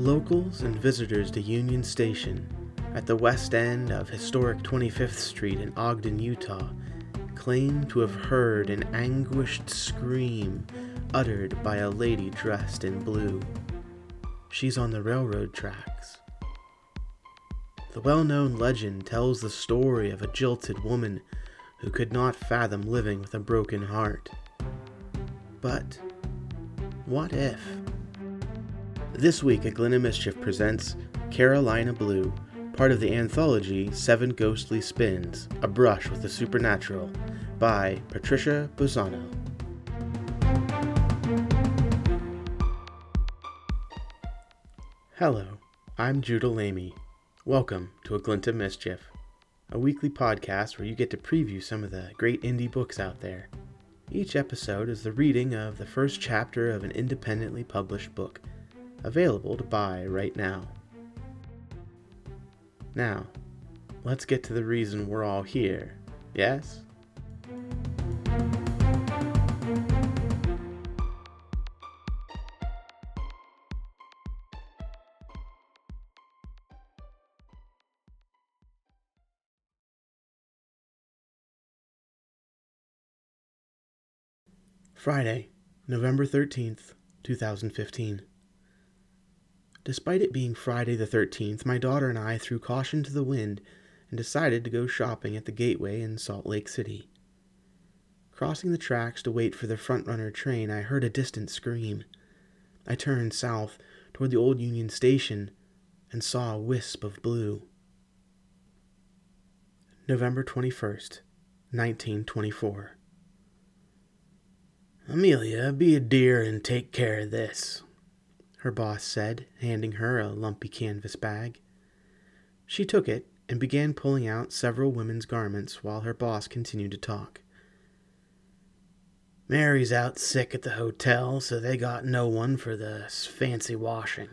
Locals 0.00 0.62
and 0.62 0.74
visitors 0.76 1.30
to 1.30 1.42
Union 1.42 1.84
Station, 1.84 2.48
at 2.94 3.04
the 3.04 3.14
west 3.14 3.54
end 3.54 3.90
of 3.90 4.08
historic 4.08 4.56
25th 4.60 5.18
Street 5.18 5.60
in 5.60 5.74
Ogden, 5.76 6.18
Utah, 6.18 6.70
claim 7.34 7.84
to 7.84 8.00
have 8.00 8.14
heard 8.14 8.70
an 8.70 8.82
anguished 8.94 9.68
scream 9.68 10.66
uttered 11.12 11.62
by 11.62 11.76
a 11.76 11.90
lady 11.90 12.30
dressed 12.30 12.84
in 12.84 12.98
blue. 13.00 13.42
She's 14.48 14.78
on 14.78 14.90
the 14.90 15.02
railroad 15.02 15.52
tracks. 15.52 16.16
The 17.92 18.00
well 18.00 18.24
known 18.24 18.56
legend 18.56 19.04
tells 19.04 19.42
the 19.42 19.50
story 19.50 20.10
of 20.10 20.22
a 20.22 20.32
jilted 20.32 20.82
woman 20.82 21.20
who 21.80 21.90
could 21.90 22.10
not 22.10 22.34
fathom 22.34 22.80
living 22.80 23.20
with 23.20 23.34
a 23.34 23.38
broken 23.38 23.82
heart. 23.82 24.30
But 25.60 25.98
what 27.04 27.34
if? 27.34 27.60
This 29.20 29.42
week 29.42 29.66
A 29.66 29.68
at 29.68 29.74
Glynn 29.74 30.00
Mischief 30.00 30.40
presents 30.40 30.96
Carolina 31.30 31.92
Blue, 31.92 32.32
part 32.72 32.90
of 32.90 33.00
the 33.00 33.14
anthology 33.14 33.92
Seven 33.92 34.30
Ghostly 34.30 34.80
Spins 34.80 35.46
A 35.60 35.68
Brush 35.68 36.08
with 36.08 36.22
the 36.22 36.28
Supernatural 36.30 37.10
by 37.58 38.00
Patricia 38.08 38.70
Bossano. 38.78 39.22
Hello, 45.16 45.58
I'm 45.98 46.22
Judah 46.22 46.48
Lamy. 46.48 46.94
Welcome 47.44 47.90
to 48.04 48.14
A 48.14 48.18
Glint 48.18 48.46
of 48.46 48.54
Mischief, 48.54 49.10
a 49.70 49.78
weekly 49.78 50.08
podcast 50.08 50.78
where 50.78 50.88
you 50.88 50.94
get 50.94 51.10
to 51.10 51.18
preview 51.18 51.62
some 51.62 51.84
of 51.84 51.90
the 51.90 52.10
great 52.16 52.40
indie 52.40 52.72
books 52.72 52.98
out 52.98 53.20
there. 53.20 53.50
Each 54.10 54.34
episode 54.34 54.88
is 54.88 55.02
the 55.02 55.12
reading 55.12 55.54
of 55.54 55.76
the 55.76 55.84
first 55.84 56.22
chapter 56.22 56.70
of 56.70 56.84
an 56.84 56.92
independently 56.92 57.64
published 57.64 58.14
book, 58.14 58.40
available 59.04 59.56
to 59.56 59.64
buy 59.64 60.04
right 60.06 60.34
now. 60.36 60.62
Now, 62.94 63.26
let's 64.04 64.24
get 64.24 64.42
to 64.44 64.52
the 64.52 64.64
reason 64.64 65.08
we're 65.08 65.24
all 65.24 65.42
here, 65.42 65.96
yes? 66.34 66.80
Friday, 84.94 85.48
November 85.88 86.26
13th, 86.26 86.92
2015. 87.22 88.29
Despite 89.84 90.20
it 90.20 90.32
being 90.32 90.54
Friday 90.54 90.94
the 90.94 91.06
13th, 91.06 91.64
my 91.64 91.78
daughter 91.78 92.08
and 92.08 92.18
I 92.18 92.36
threw 92.36 92.58
caution 92.58 93.02
to 93.02 93.12
the 93.12 93.24
wind 93.24 93.60
and 94.10 94.18
decided 94.18 94.64
to 94.64 94.70
go 94.70 94.86
shopping 94.86 95.36
at 95.36 95.46
the 95.46 95.52
Gateway 95.52 96.02
in 96.02 96.18
Salt 96.18 96.44
Lake 96.44 96.68
City. 96.68 97.08
Crossing 98.30 98.72
the 98.72 98.78
tracks 98.78 99.22
to 99.22 99.30
wait 99.30 99.54
for 99.54 99.66
the 99.66 99.76
front 99.76 100.06
runner 100.06 100.30
train, 100.30 100.70
I 100.70 100.82
heard 100.82 101.04
a 101.04 101.10
distant 101.10 101.50
scream. 101.50 102.04
I 102.86 102.94
turned 102.94 103.32
south 103.32 103.78
toward 104.12 104.30
the 104.30 104.36
old 104.36 104.60
Union 104.60 104.88
Station 104.88 105.50
and 106.12 106.24
saw 106.24 106.54
a 106.54 106.58
wisp 106.58 107.04
of 107.04 107.22
blue. 107.22 107.62
November 110.08 110.42
21st, 110.42 111.20
1924. 111.70 112.96
Amelia, 115.08 115.72
be 115.72 115.94
a 115.94 116.00
dear 116.00 116.42
and 116.42 116.64
take 116.64 116.92
care 116.92 117.20
of 117.20 117.30
this, 117.30 117.82
her 118.60 118.70
boss 118.70 119.02
said, 119.02 119.46
handing 119.60 119.92
her 119.92 120.20
a 120.20 120.28
lumpy 120.28 120.68
canvas 120.68 121.16
bag. 121.16 121.60
She 122.66 122.84
took 122.84 123.08
it 123.08 123.26
and 123.48 123.58
began 123.58 123.94
pulling 123.94 124.28
out 124.28 124.52
several 124.52 124.92
women's 124.92 125.26
garments 125.26 125.82
while 125.82 126.00
her 126.00 126.14
boss 126.14 126.46
continued 126.46 126.90
to 126.92 126.96
talk. 126.96 127.40
Mary's 129.48 129.92
out 129.92 130.18
sick 130.18 130.54
at 130.54 130.62
the 130.62 130.72
hotel, 130.72 131.40
so 131.40 131.58
they 131.58 131.76
got 131.76 132.04
no 132.04 132.28
one 132.28 132.56
for 132.56 132.76
the 132.76 133.06
fancy 133.08 133.74
washing, 133.74 134.28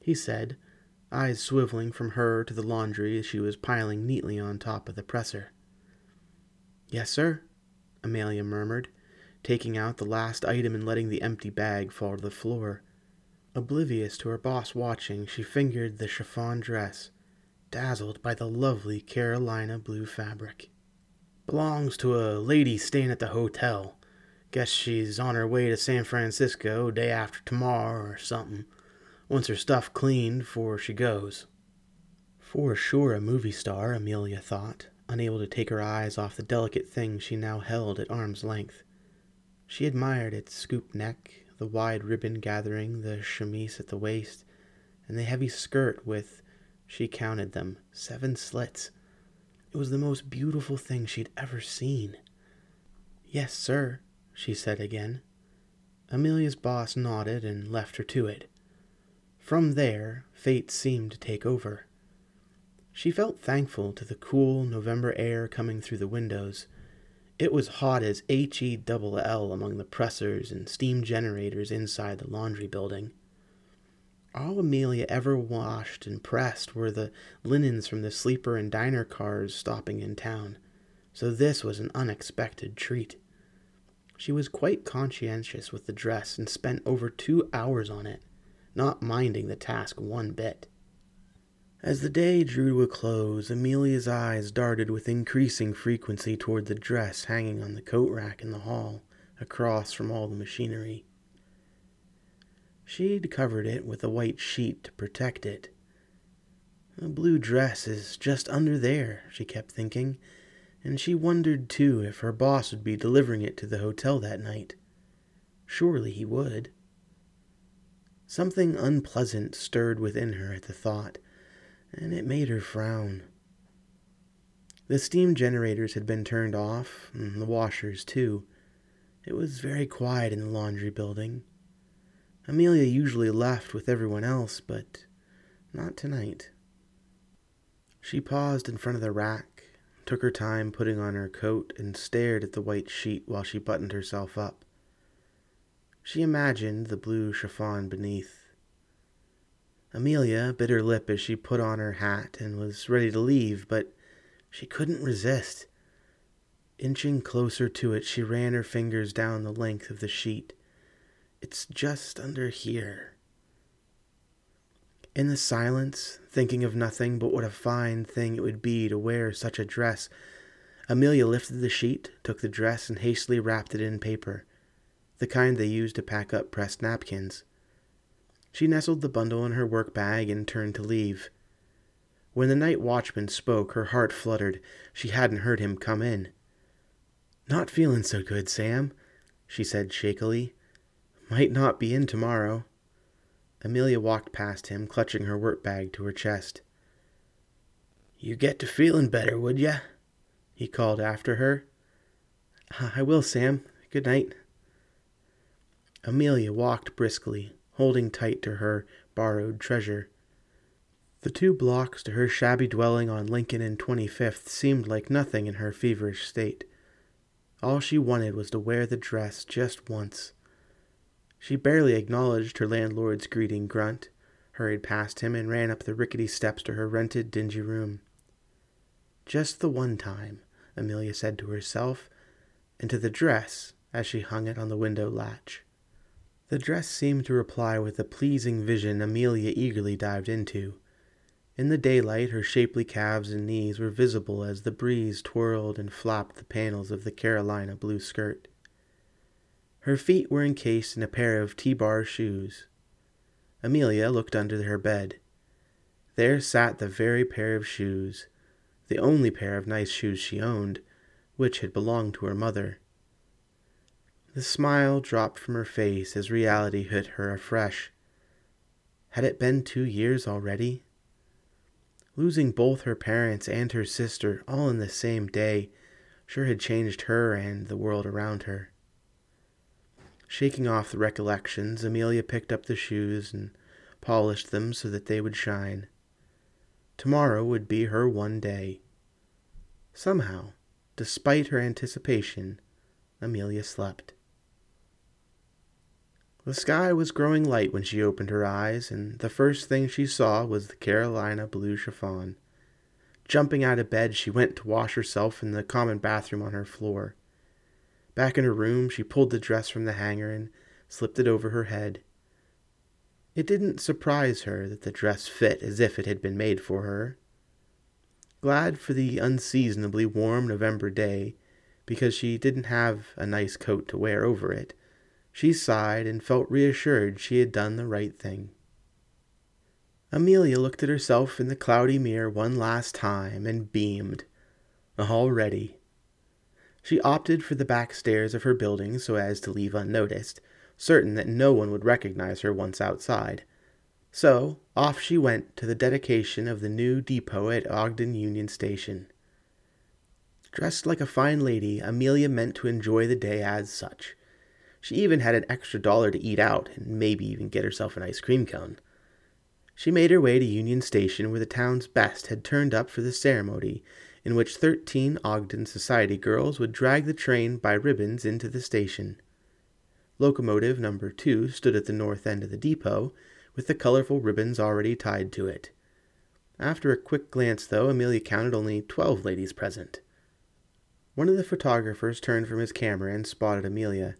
he 0.00 0.14
said, 0.14 0.56
eyes 1.10 1.40
swiveling 1.40 1.92
from 1.92 2.10
her 2.10 2.44
to 2.44 2.54
the 2.54 2.62
laundry 2.62 3.18
as 3.18 3.26
she 3.26 3.40
was 3.40 3.56
piling 3.56 4.06
neatly 4.06 4.38
on 4.38 4.58
top 4.58 4.88
of 4.88 4.94
the 4.94 5.02
presser. 5.02 5.52
Yes, 6.88 7.10
sir, 7.10 7.42
Amelia 8.04 8.44
murmured 8.44 8.88
taking 9.42 9.76
out 9.76 9.96
the 9.96 10.04
last 10.04 10.44
item 10.44 10.74
and 10.74 10.84
letting 10.84 11.08
the 11.08 11.22
empty 11.22 11.50
bag 11.50 11.92
fall 11.92 12.16
to 12.16 12.22
the 12.22 12.30
floor. 12.30 12.82
Oblivious 13.52 14.16
to 14.18 14.28
her 14.28 14.38
boss 14.38 14.76
watching, 14.76 15.26
she 15.26 15.42
fingered 15.42 15.98
the 15.98 16.06
chiffon 16.06 16.60
dress, 16.60 17.10
dazzled 17.72 18.22
by 18.22 18.32
the 18.32 18.46
lovely 18.46 19.00
Carolina 19.00 19.76
blue 19.76 20.06
fabric. 20.06 20.70
Belongs 21.46 21.96
to 21.96 22.14
a 22.14 22.38
lady 22.38 22.78
staying 22.78 23.10
at 23.10 23.18
the 23.18 23.28
hotel. 23.28 23.96
Guess 24.52 24.68
she's 24.68 25.18
on 25.18 25.34
her 25.34 25.48
way 25.48 25.68
to 25.68 25.76
San 25.76 26.04
Francisco 26.04 26.92
day 26.92 27.10
after 27.10 27.40
tomorrow 27.44 28.10
or 28.10 28.18
something. 28.18 28.66
Wants 29.28 29.48
her 29.48 29.56
stuff 29.56 29.92
cleaned 29.92 30.40
before 30.40 30.78
she 30.78 30.92
goes. 30.92 31.46
For 32.38 32.76
sure 32.76 33.14
a 33.14 33.20
movie 33.20 33.50
star, 33.50 33.92
Amelia 33.92 34.38
thought, 34.38 34.86
unable 35.08 35.40
to 35.40 35.46
take 35.48 35.70
her 35.70 35.82
eyes 35.82 36.18
off 36.18 36.36
the 36.36 36.44
delicate 36.44 36.88
thing 36.88 37.18
she 37.18 37.34
now 37.34 37.58
held 37.58 37.98
at 37.98 38.10
arm's 38.10 38.44
length. 38.44 38.84
She 39.66 39.86
admired 39.86 40.34
its 40.34 40.54
scoop 40.54 40.94
neck, 40.94 41.32
the 41.60 41.66
wide 41.66 42.02
ribbon 42.02 42.40
gathering 42.40 43.02
the 43.02 43.22
chemise 43.22 43.78
at 43.78 43.88
the 43.88 43.96
waist, 43.98 44.46
and 45.06 45.18
the 45.18 45.24
heavy 45.24 45.46
skirt 45.46 46.06
with, 46.06 46.40
she 46.86 47.06
counted 47.06 47.52
them, 47.52 47.76
seven 47.92 48.34
slits. 48.34 48.90
It 49.70 49.76
was 49.76 49.90
the 49.90 49.98
most 49.98 50.30
beautiful 50.30 50.78
thing 50.78 51.04
she'd 51.04 51.28
ever 51.36 51.60
seen. 51.60 52.16
Yes, 53.26 53.52
sir, 53.52 54.00
she 54.32 54.54
said 54.54 54.80
again. 54.80 55.20
Amelia's 56.10 56.56
boss 56.56 56.96
nodded 56.96 57.44
and 57.44 57.70
left 57.70 57.98
her 57.98 58.04
to 58.04 58.26
it. 58.26 58.50
From 59.38 59.72
there, 59.72 60.24
fate 60.32 60.70
seemed 60.70 61.12
to 61.12 61.18
take 61.18 61.44
over. 61.44 61.84
She 62.90 63.10
felt 63.10 63.38
thankful 63.38 63.92
to 63.92 64.04
the 64.06 64.14
cool 64.14 64.64
November 64.64 65.12
air 65.18 65.46
coming 65.46 65.82
through 65.82 65.98
the 65.98 66.08
windows 66.08 66.68
it 67.40 67.52
was 67.52 67.68
hot 67.68 68.02
as 68.02 68.22
H 68.28 68.60
E 68.60 68.76
double 68.76 69.18
L 69.18 69.52
among 69.52 69.78
the 69.78 69.84
pressers 69.84 70.52
and 70.52 70.68
steam 70.68 71.02
generators 71.02 71.70
inside 71.70 72.18
the 72.18 72.30
laundry 72.30 72.66
building. 72.66 73.12
All 74.34 74.60
Amelia 74.60 75.06
ever 75.08 75.36
washed 75.36 76.06
and 76.06 76.22
pressed 76.22 76.76
were 76.76 76.90
the 76.90 77.10
linens 77.42 77.88
from 77.88 78.02
the 78.02 78.10
sleeper 78.10 78.56
and 78.56 78.70
diner 78.70 79.04
cars 79.04 79.54
stopping 79.54 80.00
in 80.00 80.16
town, 80.16 80.58
so 81.12 81.30
this 81.30 81.64
was 81.64 81.80
an 81.80 81.90
unexpected 81.94 82.76
treat. 82.76 83.16
She 84.16 84.32
was 84.32 84.48
quite 84.48 84.84
conscientious 84.84 85.72
with 85.72 85.86
the 85.86 85.92
dress 85.92 86.36
and 86.36 86.48
spent 86.48 86.82
over 86.84 87.08
two 87.08 87.48
hours 87.54 87.88
on 87.88 88.06
it, 88.06 88.22
not 88.74 89.02
minding 89.02 89.48
the 89.48 89.56
task 89.56 89.98
one 89.98 90.32
bit. 90.32 90.68
As 91.82 92.02
the 92.02 92.10
day 92.10 92.44
drew 92.44 92.74
to 92.74 92.82
a 92.82 92.86
close, 92.86 93.50
Amelia's 93.50 94.06
eyes 94.06 94.50
darted 94.50 94.90
with 94.90 95.08
increasing 95.08 95.72
frequency 95.72 96.36
toward 96.36 96.66
the 96.66 96.74
dress 96.74 97.24
hanging 97.24 97.62
on 97.62 97.74
the 97.74 97.80
coat 97.80 98.10
rack 98.10 98.42
in 98.42 98.50
the 98.50 98.58
hall, 98.58 99.02
across 99.40 99.90
from 99.90 100.10
all 100.10 100.28
the 100.28 100.36
machinery. 100.36 101.06
She'd 102.84 103.30
covered 103.30 103.66
it 103.66 103.86
with 103.86 104.04
a 104.04 104.10
white 104.10 104.38
sheet 104.38 104.84
to 104.84 104.92
protect 104.92 105.46
it. 105.46 105.74
The 106.98 107.08
blue 107.08 107.38
dress 107.38 107.88
is 107.88 108.18
just 108.18 108.46
under 108.50 108.78
there, 108.78 109.22
she 109.32 109.46
kept 109.46 109.72
thinking, 109.72 110.18
and 110.84 111.00
she 111.00 111.14
wondered 111.14 111.70
too 111.70 112.02
if 112.02 112.18
her 112.18 112.32
boss 112.32 112.72
would 112.72 112.84
be 112.84 112.96
delivering 112.96 113.40
it 113.40 113.56
to 113.56 113.66
the 113.66 113.78
hotel 113.78 114.18
that 114.20 114.40
night. 114.40 114.74
Surely 115.64 116.12
he 116.12 116.26
would. 116.26 116.72
Something 118.26 118.76
unpleasant 118.76 119.54
stirred 119.54 119.98
within 119.98 120.34
her 120.34 120.52
at 120.52 120.64
the 120.64 120.74
thought 120.74 121.16
and 121.92 122.12
it 122.12 122.26
made 122.26 122.48
her 122.48 122.60
frown. 122.60 123.22
The 124.88 124.98
steam 124.98 125.34
generators 125.34 125.94
had 125.94 126.06
been 126.06 126.24
turned 126.24 126.54
off, 126.54 127.10
and 127.12 127.40
the 127.40 127.46
washers 127.46 128.04
too. 128.04 128.44
It 129.24 129.34
was 129.34 129.60
very 129.60 129.86
quiet 129.86 130.32
in 130.32 130.40
the 130.40 130.48
laundry 130.48 130.90
building. 130.90 131.44
Amelia 132.48 132.82
usually 132.82 133.30
left 133.30 133.74
with 133.74 133.88
everyone 133.88 134.24
else, 134.24 134.60
but 134.60 135.04
not 135.72 135.96
tonight. 135.96 136.50
She 138.00 138.20
paused 138.20 138.68
in 138.68 138.78
front 138.78 138.96
of 138.96 139.02
the 139.02 139.12
rack, 139.12 139.62
took 140.06 140.22
her 140.22 140.30
time 140.30 140.72
putting 140.72 140.98
on 140.98 141.14
her 141.14 141.28
coat, 141.28 141.72
and 141.78 141.96
stared 141.96 142.42
at 142.42 142.52
the 142.52 142.62
white 142.62 142.90
sheet 142.90 143.24
while 143.26 143.44
she 143.44 143.58
buttoned 143.58 143.92
herself 143.92 144.36
up. 144.36 144.64
She 146.02 146.22
imagined 146.22 146.88
the 146.88 146.96
blue 146.96 147.32
chiffon 147.32 147.88
beneath. 147.88 148.39
Amelia 149.92 150.54
bit 150.56 150.70
her 150.70 150.82
lip 150.82 151.10
as 151.10 151.20
she 151.20 151.34
put 151.34 151.60
on 151.60 151.78
her 151.78 151.92
hat 151.92 152.36
and 152.38 152.56
was 152.56 152.88
ready 152.88 153.10
to 153.10 153.18
leave, 153.18 153.66
but 153.68 153.92
she 154.48 154.66
couldn't 154.66 155.02
resist. 155.02 155.66
Inching 156.78 157.20
closer 157.20 157.68
to 157.68 157.92
it, 157.92 158.04
she 158.04 158.22
ran 158.22 158.52
her 158.52 158.62
fingers 158.62 159.12
down 159.12 159.42
the 159.42 159.52
length 159.52 159.90
of 159.90 160.00
the 160.00 160.08
sheet. 160.08 160.52
It's 161.42 161.66
just 161.66 162.20
under 162.20 162.48
here. 162.50 163.14
In 165.14 165.28
the 165.28 165.36
silence, 165.36 166.20
thinking 166.30 166.62
of 166.62 166.76
nothing 166.76 167.18
but 167.18 167.32
what 167.32 167.44
a 167.44 167.50
fine 167.50 168.04
thing 168.04 168.36
it 168.36 168.42
would 168.42 168.62
be 168.62 168.88
to 168.88 168.96
wear 168.96 169.32
such 169.32 169.58
a 169.58 169.64
dress, 169.64 170.08
Amelia 170.88 171.26
lifted 171.26 171.60
the 171.60 171.68
sheet, 171.68 172.10
took 172.22 172.40
the 172.40 172.48
dress, 172.48 172.88
and 172.88 173.00
hastily 173.00 173.40
wrapped 173.40 173.74
it 173.74 173.80
in 173.80 173.98
paper, 173.98 174.44
the 175.18 175.26
kind 175.26 175.56
they 175.56 175.66
used 175.66 175.96
to 175.96 176.02
pack 176.02 176.32
up 176.32 176.50
pressed 176.50 176.80
napkins. 176.80 177.44
She 178.52 178.66
nestled 178.66 179.00
the 179.00 179.08
bundle 179.08 179.44
in 179.46 179.52
her 179.52 179.66
work 179.66 179.94
bag 179.94 180.28
and 180.28 180.46
turned 180.46 180.74
to 180.76 180.82
leave. 180.82 181.30
When 182.32 182.48
the 182.48 182.56
night 182.56 182.80
watchman 182.80 183.28
spoke, 183.28 183.72
her 183.72 183.86
heart 183.86 184.12
fluttered. 184.12 184.60
She 184.92 185.08
hadn't 185.08 185.38
heard 185.38 185.60
him 185.60 185.76
come 185.76 186.02
in. 186.02 186.28
Not 187.48 187.70
feeling 187.70 188.02
so 188.02 188.22
good, 188.22 188.48
Sam, 188.48 188.92
she 189.46 189.64
said 189.64 189.92
shakily. 189.92 190.54
Might 191.28 191.50
not 191.50 191.80
be 191.80 191.94
in 191.94 192.06
tomorrow. 192.06 192.64
Amelia 193.62 194.00
walked 194.00 194.32
past 194.32 194.68
him, 194.68 194.86
clutching 194.86 195.24
her 195.24 195.36
work 195.36 195.62
bag 195.62 195.92
to 195.94 196.04
her 196.04 196.12
chest. 196.12 196.62
You 198.18 198.36
get 198.36 198.58
to 198.60 198.66
feeling 198.66 199.08
better, 199.08 199.38
would 199.38 199.58
ya? 199.58 199.78
he 200.54 200.68
called 200.68 201.00
after 201.00 201.36
her. 201.36 201.66
I 202.78 203.02
will, 203.02 203.22
Sam. 203.22 203.64
Good 203.90 204.06
night. 204.06 204.34
Amelia 206.04 206.52
walked 206.52 206.96
briskly, 206.96 207.56
holding 207.80 208.10
tight 208.10 208.42
to 208.42 208.56
her 208.56 208.84
borrowed 209.14 209.58
treasure. 209.58 210.10
The 211.22 211.30
two 211.30 211.54
blocks 211.54 212.02
to 212.02 212.10
her 212.10 212.28
shabby 212.28 212.68
dwelling 212.68 213.08
on 213.08 213.24
Lincoln 213.24 213.62
and 213.62 213.78
25th 213.78 214.48
seemed 214.48 214.86
like 214.86 215.08
nothing 215.08 215.46
in 215.46 215.54
her 215.54 215.72
feverish 215.72 216.26
state. 216.28 216.64
All 217.62 217.80
she 217.80 217.96
wanted 217.96 218.34
was 218.34 218.50
to 218.50 218.58
wear 218.58 218.84
the 218.84 218.98
dress 218.98 219.46
just 219.46 219.88
once. 219.88 220.34
She 221.38 221.56
barely 221.56 221.94
acknowledged 221.94 222.58
her 222.58 222.68
landlord's 222.68 223.26
greeting 223.26 223.66
grunt, 223.66 224.10
hurried 224.52 224.82
past 224.82 225.20
him, 225.20 225.34
and 225.34 225.48
ran 225.48 225.70
up 225.70 225.84
the 225.84 225.94
rickety 225.94 226.26
steps 226.26 226.62
to 226.64 226.74
her 226.74 226.86
rented, 226.86 227.30
dingy 227.30 227.62
room. 227.62 228.02
Just 229.24 229.60
the 229.60 229.70
one 229.70 229.96
time, 229.96 230.42
Amelia 230.76 231.14
said 231.14 231.38
to 231.38 231.46
herself, 231.46 232.10
and 232.78 232.90
to 232.90 232.98
the 232.98 233.08
dress 233.08 233.72
as 233.94 234.06
she 234.06 234.20
hung 234.20 234.48
it 234.48 234.58
on 234.58 234.68
the 234.68 234.76
window 234.76 235.08
latch. 235.08 235.62
The 236.50 236.58
dress 236.58 236.88
seemed 236.88 237.26
to 237.26 237.32
reply 237.32 237.78
with 237.78 237.96
a 238.00 238.04
pleasing 238.04 238.64
vision 238.64 239.00
Amelia 239.00 239.52
eagerly 239.54 239.94
dived 239.94 240.28
into. 240.28 240.74
In 241.56 241.68
the 241.68 241.78
daylight, 241.78 242.30
her 242.30 242.42
shapely 242.42 242.84
calves 242.84 243.30
and 243.30 243.46
knees 243.46 243.78
were 243.78 243.88
visible 243.88 244.42
as 244.42 244.62
the 244.62 244.72
breeze 244.72 245.22
twirled 245.22 245.78
and 245.78 245.92
flopped 245.92 246.34
the 246.34 246.44
panels 246.44 246.90
of 246.90 247.04
the 247.04 247.12
Carolina 247.12 247.76
blue 247.76 248.00
skirt. 248.00 248.48
Her 249.80 249.96
feet 249.96 250.28
were 250.28 250.42
encased 250.42 250.96
in 250.96 251.04
a 251.04 251.08
pair 251.08 251.40
of 251.40 251.56
T 251.56 251.72
bar 251.72 252.02
shoes. 252.02 252.66
Amelia 253.62 254.08
looked 254.08 254.34
under 254.34 254.60
her 254.64 254.78
bed. 254.78 255.20
There 256.16 256.40
sat 256.40 256.80
the 256.80 256.88
very 256.88 257.24
pair 257.24 257.54
of 257.54 257.64
shoes, 257.64 258.26
the 258.88 258.98
only 258.98 259.30
pair 259.30 259.56
of 259.56 259.68
nice 259.68 259.90
shoes 259.90 260.18
she 260.18 260.40
owned, 260.40 260.80
which 261.36 261.60
had 261.60 261.72
belonged 261.72 262.14
to 262.14 262.26
her 262.26 262.34
mother. 262.34 262.79
The 264.32 264.42
smile 264.42 265.00
dropped 265.00 265.40
from 265.40 265.54
her 265.54 265.64
face 265.64 266.16
as 266.16 266.30
reality 266.30 266.84
hit 266.84 267.08
her 267.18 267.34
afresh. 267.34 267.90
Had 269.10 269.24
it 269.24 269.40
been 269.40 269.64
two 269.64 269.82
years 269.82 270.28
already? 270.28 270.84
Losing 272.14 272.52
both 272.52 272.82
her 272.82 272.94
parents 272.94 273.48
and 273.48 273.72
her 273.72 273.84
sister 273.84 274.44
all 274.46 274.68
in 274.68 274.78
the 274.78 274.88
same 274.88 275.26
day 275.26 275.70
sure 276.26 276.44
had 276.44 276.60
changed 276.60 277.02
her 277.02 277.34
and 277.34 277.66
the 277.66 277.76
world 277.76 278.06
around 278.06 278.44
her. 278.44 278.70
Shaking 280.28 280.68
off 280.68 280.92
the 280.92 280.98
recollections, 280.98 281.82
Amelia 281.82 282.22
picked 282.22 282.52
up 282.52 282.66
the 282.66 282.76
shoes 282.76 283.34
and 283.34 283.50
polished 284.00 284.52
them 284.52 284.72
so 284.72 284.88
that 284.90 285.06
they 285.06 285.20
would 285.20 285.34
shine. 285.34 285.88
Tomorrow 286.96 287.42
would 287.42 287.66
be 287.66 287.86
her 287.86 288.08
one 288.08 288.38
day. 288.38 288.80
Somehow, 289.92 290.52
despite 290.94 291.48
her 291.48 291.58
anticipation, 291.58 292.60
Amelia 293.20 293.64
slept. 293.64 294.12
The 296.44 296.54
sky 296.54 296.92
was 296.92 297.10
growing 297.10 297.44
light 297.44 297.72
when 297.72 297.82
she 297.82 298.02
opened 298.02 298.30
her 298.30 298.46
eyes, 298.46 298.90
and 298.90 299.18
the 299.18 299.28
first 299.28 299.68
thing 299.68 299.88
she 299.88 300.06
saw 300.06 300.44
was 300.44 300.68
the 300.68 300.76
Carolina 300.76 301.46
blue 301.46 301.76
chiffon. 301.76 302.36
Jumping 303.28 303.62
out 303.62 303.78
of 303.78 303.90
bed, 303.90 304.16
she 304.16 304.30
went 304.30 304.56
to 304.56 304.68
wash 304.68 304.94
herself 304.94 305.42
in 305.42 305.52
the 305.52 305.62
common 305.62 305.98
bathroom 305.98 306.42
on 306.42 306.52
her 306.52 306.64
floor. 306.64 307.14
Back 308.14 308.38
in 308.38 308.44
her 308.44 308.54
room, 308.54 308.88
she 308.88 309.04
pulled 309.04 309.30
the 309.30 309.38
dress 309.38 309.68
from 309.68 309.84
the 309.84 309.92
hanger 309.92 310.32
and 310.32 310.48
slipped 310.88 311.18
it 311.18 311.28
over 311.28 311.50
her 311.50 311.64
head. 311.64 312.00
It 313.36 313.46
didn't 313.46 313.80
surprise 313.80 314.42
her 314.42 314.68
that 314.68 314.82
the 314.82 314.90
dress 314.90 315.28
fit 315.28 315.62
as 315.62 315.78
if 315.78 315.98
it 315.98 316.06
had 316.06 316.20
been 316.20 316.36
made 316.36 316.60
for 316.60 316.82
her. 316.82 317.18
Glad 318.40 318.80
for 318.80 318.94
the 318.94 319.18
unseasonably 319.18 320.06
warm 320.06 320.48
November 320.48 320.90
day, 320.90 321.36
because 321.84 322.14
she 322.14 322.38
didn't 322.38 322.64
have 322.64 323.08
a 323.16 323.26
nice 323.26 323.56
coat 323.56 323.86
to 323.88 323.98
wear 323.98 324.24
over 324.24 324.52
it, 324.52 324.74
she 325.32 325.52
sighed 325.52 326.06
and 326.06 326.22
felt 326.22 326.50
reassured 326.50 327.20
she 327.20 327.40
had 327.40 327.52
done 327.52 327.76
the 327.76 327.86
right 327.86 328.18
thing. 328.18 328.50
Amelia 330.12 330.58
looked 330.58 330.82
at 330.82 330.88
herself 330.88 331.38
in 331.38 331.48
the 331.48 331.56
cloudy 331.56 331.98
mirror 331.98 332.28
one 332.28 332.58
last 332.58 332.94
time 332.94 333.46
and 333.46 333.70
beamed. 333.70 334.24
All 334.98 335.30
ready. 335.30 335.78
She 336.82 337.00
opted 337.02 337.44
for 337.44 337.54
the 337.54 337.64
back 337.64 337.94
stairs 337.94 338.34
of 338.34 338.42
her 338.42 338.54
building 338.54 338.98
so 338.98 339.14
as 339.14 339.40
to 339.40 339.52
leave 339.52 339.74
unnoticed, 339.74 340.40
certain 340.76 341.14
that 341.14 341.28
no 341.28 341.52
one 341.52 341.70
would 341.70 341.84
recognize 341.84 342.40
her 342.40 342.52
once 342.52 342.80
outside. 342.80 343.44
So 344.10 344.58
off 344.76 345.00
she 345.00 345.16
went 345.16 345.56
to 345.56 345.66
the 345.66 345.74
dedication 345.74 346.48
of 346.48 346.60
the 346.60 346.68
new 346.68 347.00
depot 347.00 347.50
at 347.50 347.70
Ogden 347.70 348.14
Union 348.14 348.48
Station. 348.48 349.06
Dressed 350.50 350.86
like 350.86 351.00
a 351.00 351.06
fine 351.06 351.40
lady, 351.40 351.78
Amelia 351.78 352.28
meant 352.28 352.56
to 352.56 352.66
enjoy 352.66 353.06
the 353.06 353.14
day 353.14 353.40
as 353.42 353.70
such. 353.70 354.16
She 354.80 354.96
even 354.96 355.20
had 355.20 355.34
an 355.34 355.44
extra 355.48 355.80
dollar 355.80 356.10
to 356.10 356.18
eat 356.18 356.38
out 356.38 356.70
and 356.74 356.98
maybe 356.98 357.26
even 357.26 357.48
get 357.48 357.64
herself 357.64 357.96
an 357.96 358.02
ice 358.02 358.20
cream 358.20 358.46
cone. 358.46 358.78
She 359.74 359.90
made 359.90 360.10
her 360.10 360.20
way 360.20 360.38
to 360.38 360.44
Union 360.44 360.82
Station, 360.82 361.30
where 361.30 361.40
the 361.40 361.46
town's 361.46 361.86
best 361.86 362.26
had 362.26 362.44
turned 362.44 362.74
up 362.74 362.90
for 362.90 363.00
the 363.00 363.12
ceremony, 363.12 363.82
in 364.24 364.34
which 364.34 364.56
thirteen 364.56 365.18
Ogden 365.24 365.64
society 365.64 366.16
girls 366.16 366.58
would 366.58 366.72
drag 366.72 367.06
the 367.06 367.14
train 367.14 367.56
by 367.56 367.72
ribbons 367.72 368.24
into 368.24 368.48
the 368.48 368.60
station. 368.60 369.20
Locomotive 370.18 370.78
number 370.78 371.10
two 371.10 371.48
stood 371.48 371.74
at 371.74 371.86
the 371.86 371.94
north 371.94 372.26
end 372.26 372.42
of 372.42 372.50
the 372.50 372.58
depot, 372.58 373.14
with 373.56 373.66
the 373.66 373.74
colorful 373.74 374.20
ribbons 374.20 374.60
already 374.60 374.94
tied 374.94 375.32
to 375.32 375.46
it. 375.46 375.70
After 376.58 376.92
a 376.92 376.98
quick 376.98 377.30
glance, 377.30 377.66
though, 377.66 377.88
Amelia 377.88 378.20
counted 378.20 378.54
only 378.54 378.82
twelve 378.82 379.24
ladies 379.24 379.54
present. 379.54 380.00
One 381.14 381.30
of 381.30 381.38
the 381.38 381.44
photographers 381.44 382.20
turned 382.20 382.48
from 382.48 382.58
his 382.58 382.72
camera 382.72 383.14
and 383.14 383.26
spotted 383.26 383.64
Amelia. 383.64 384.16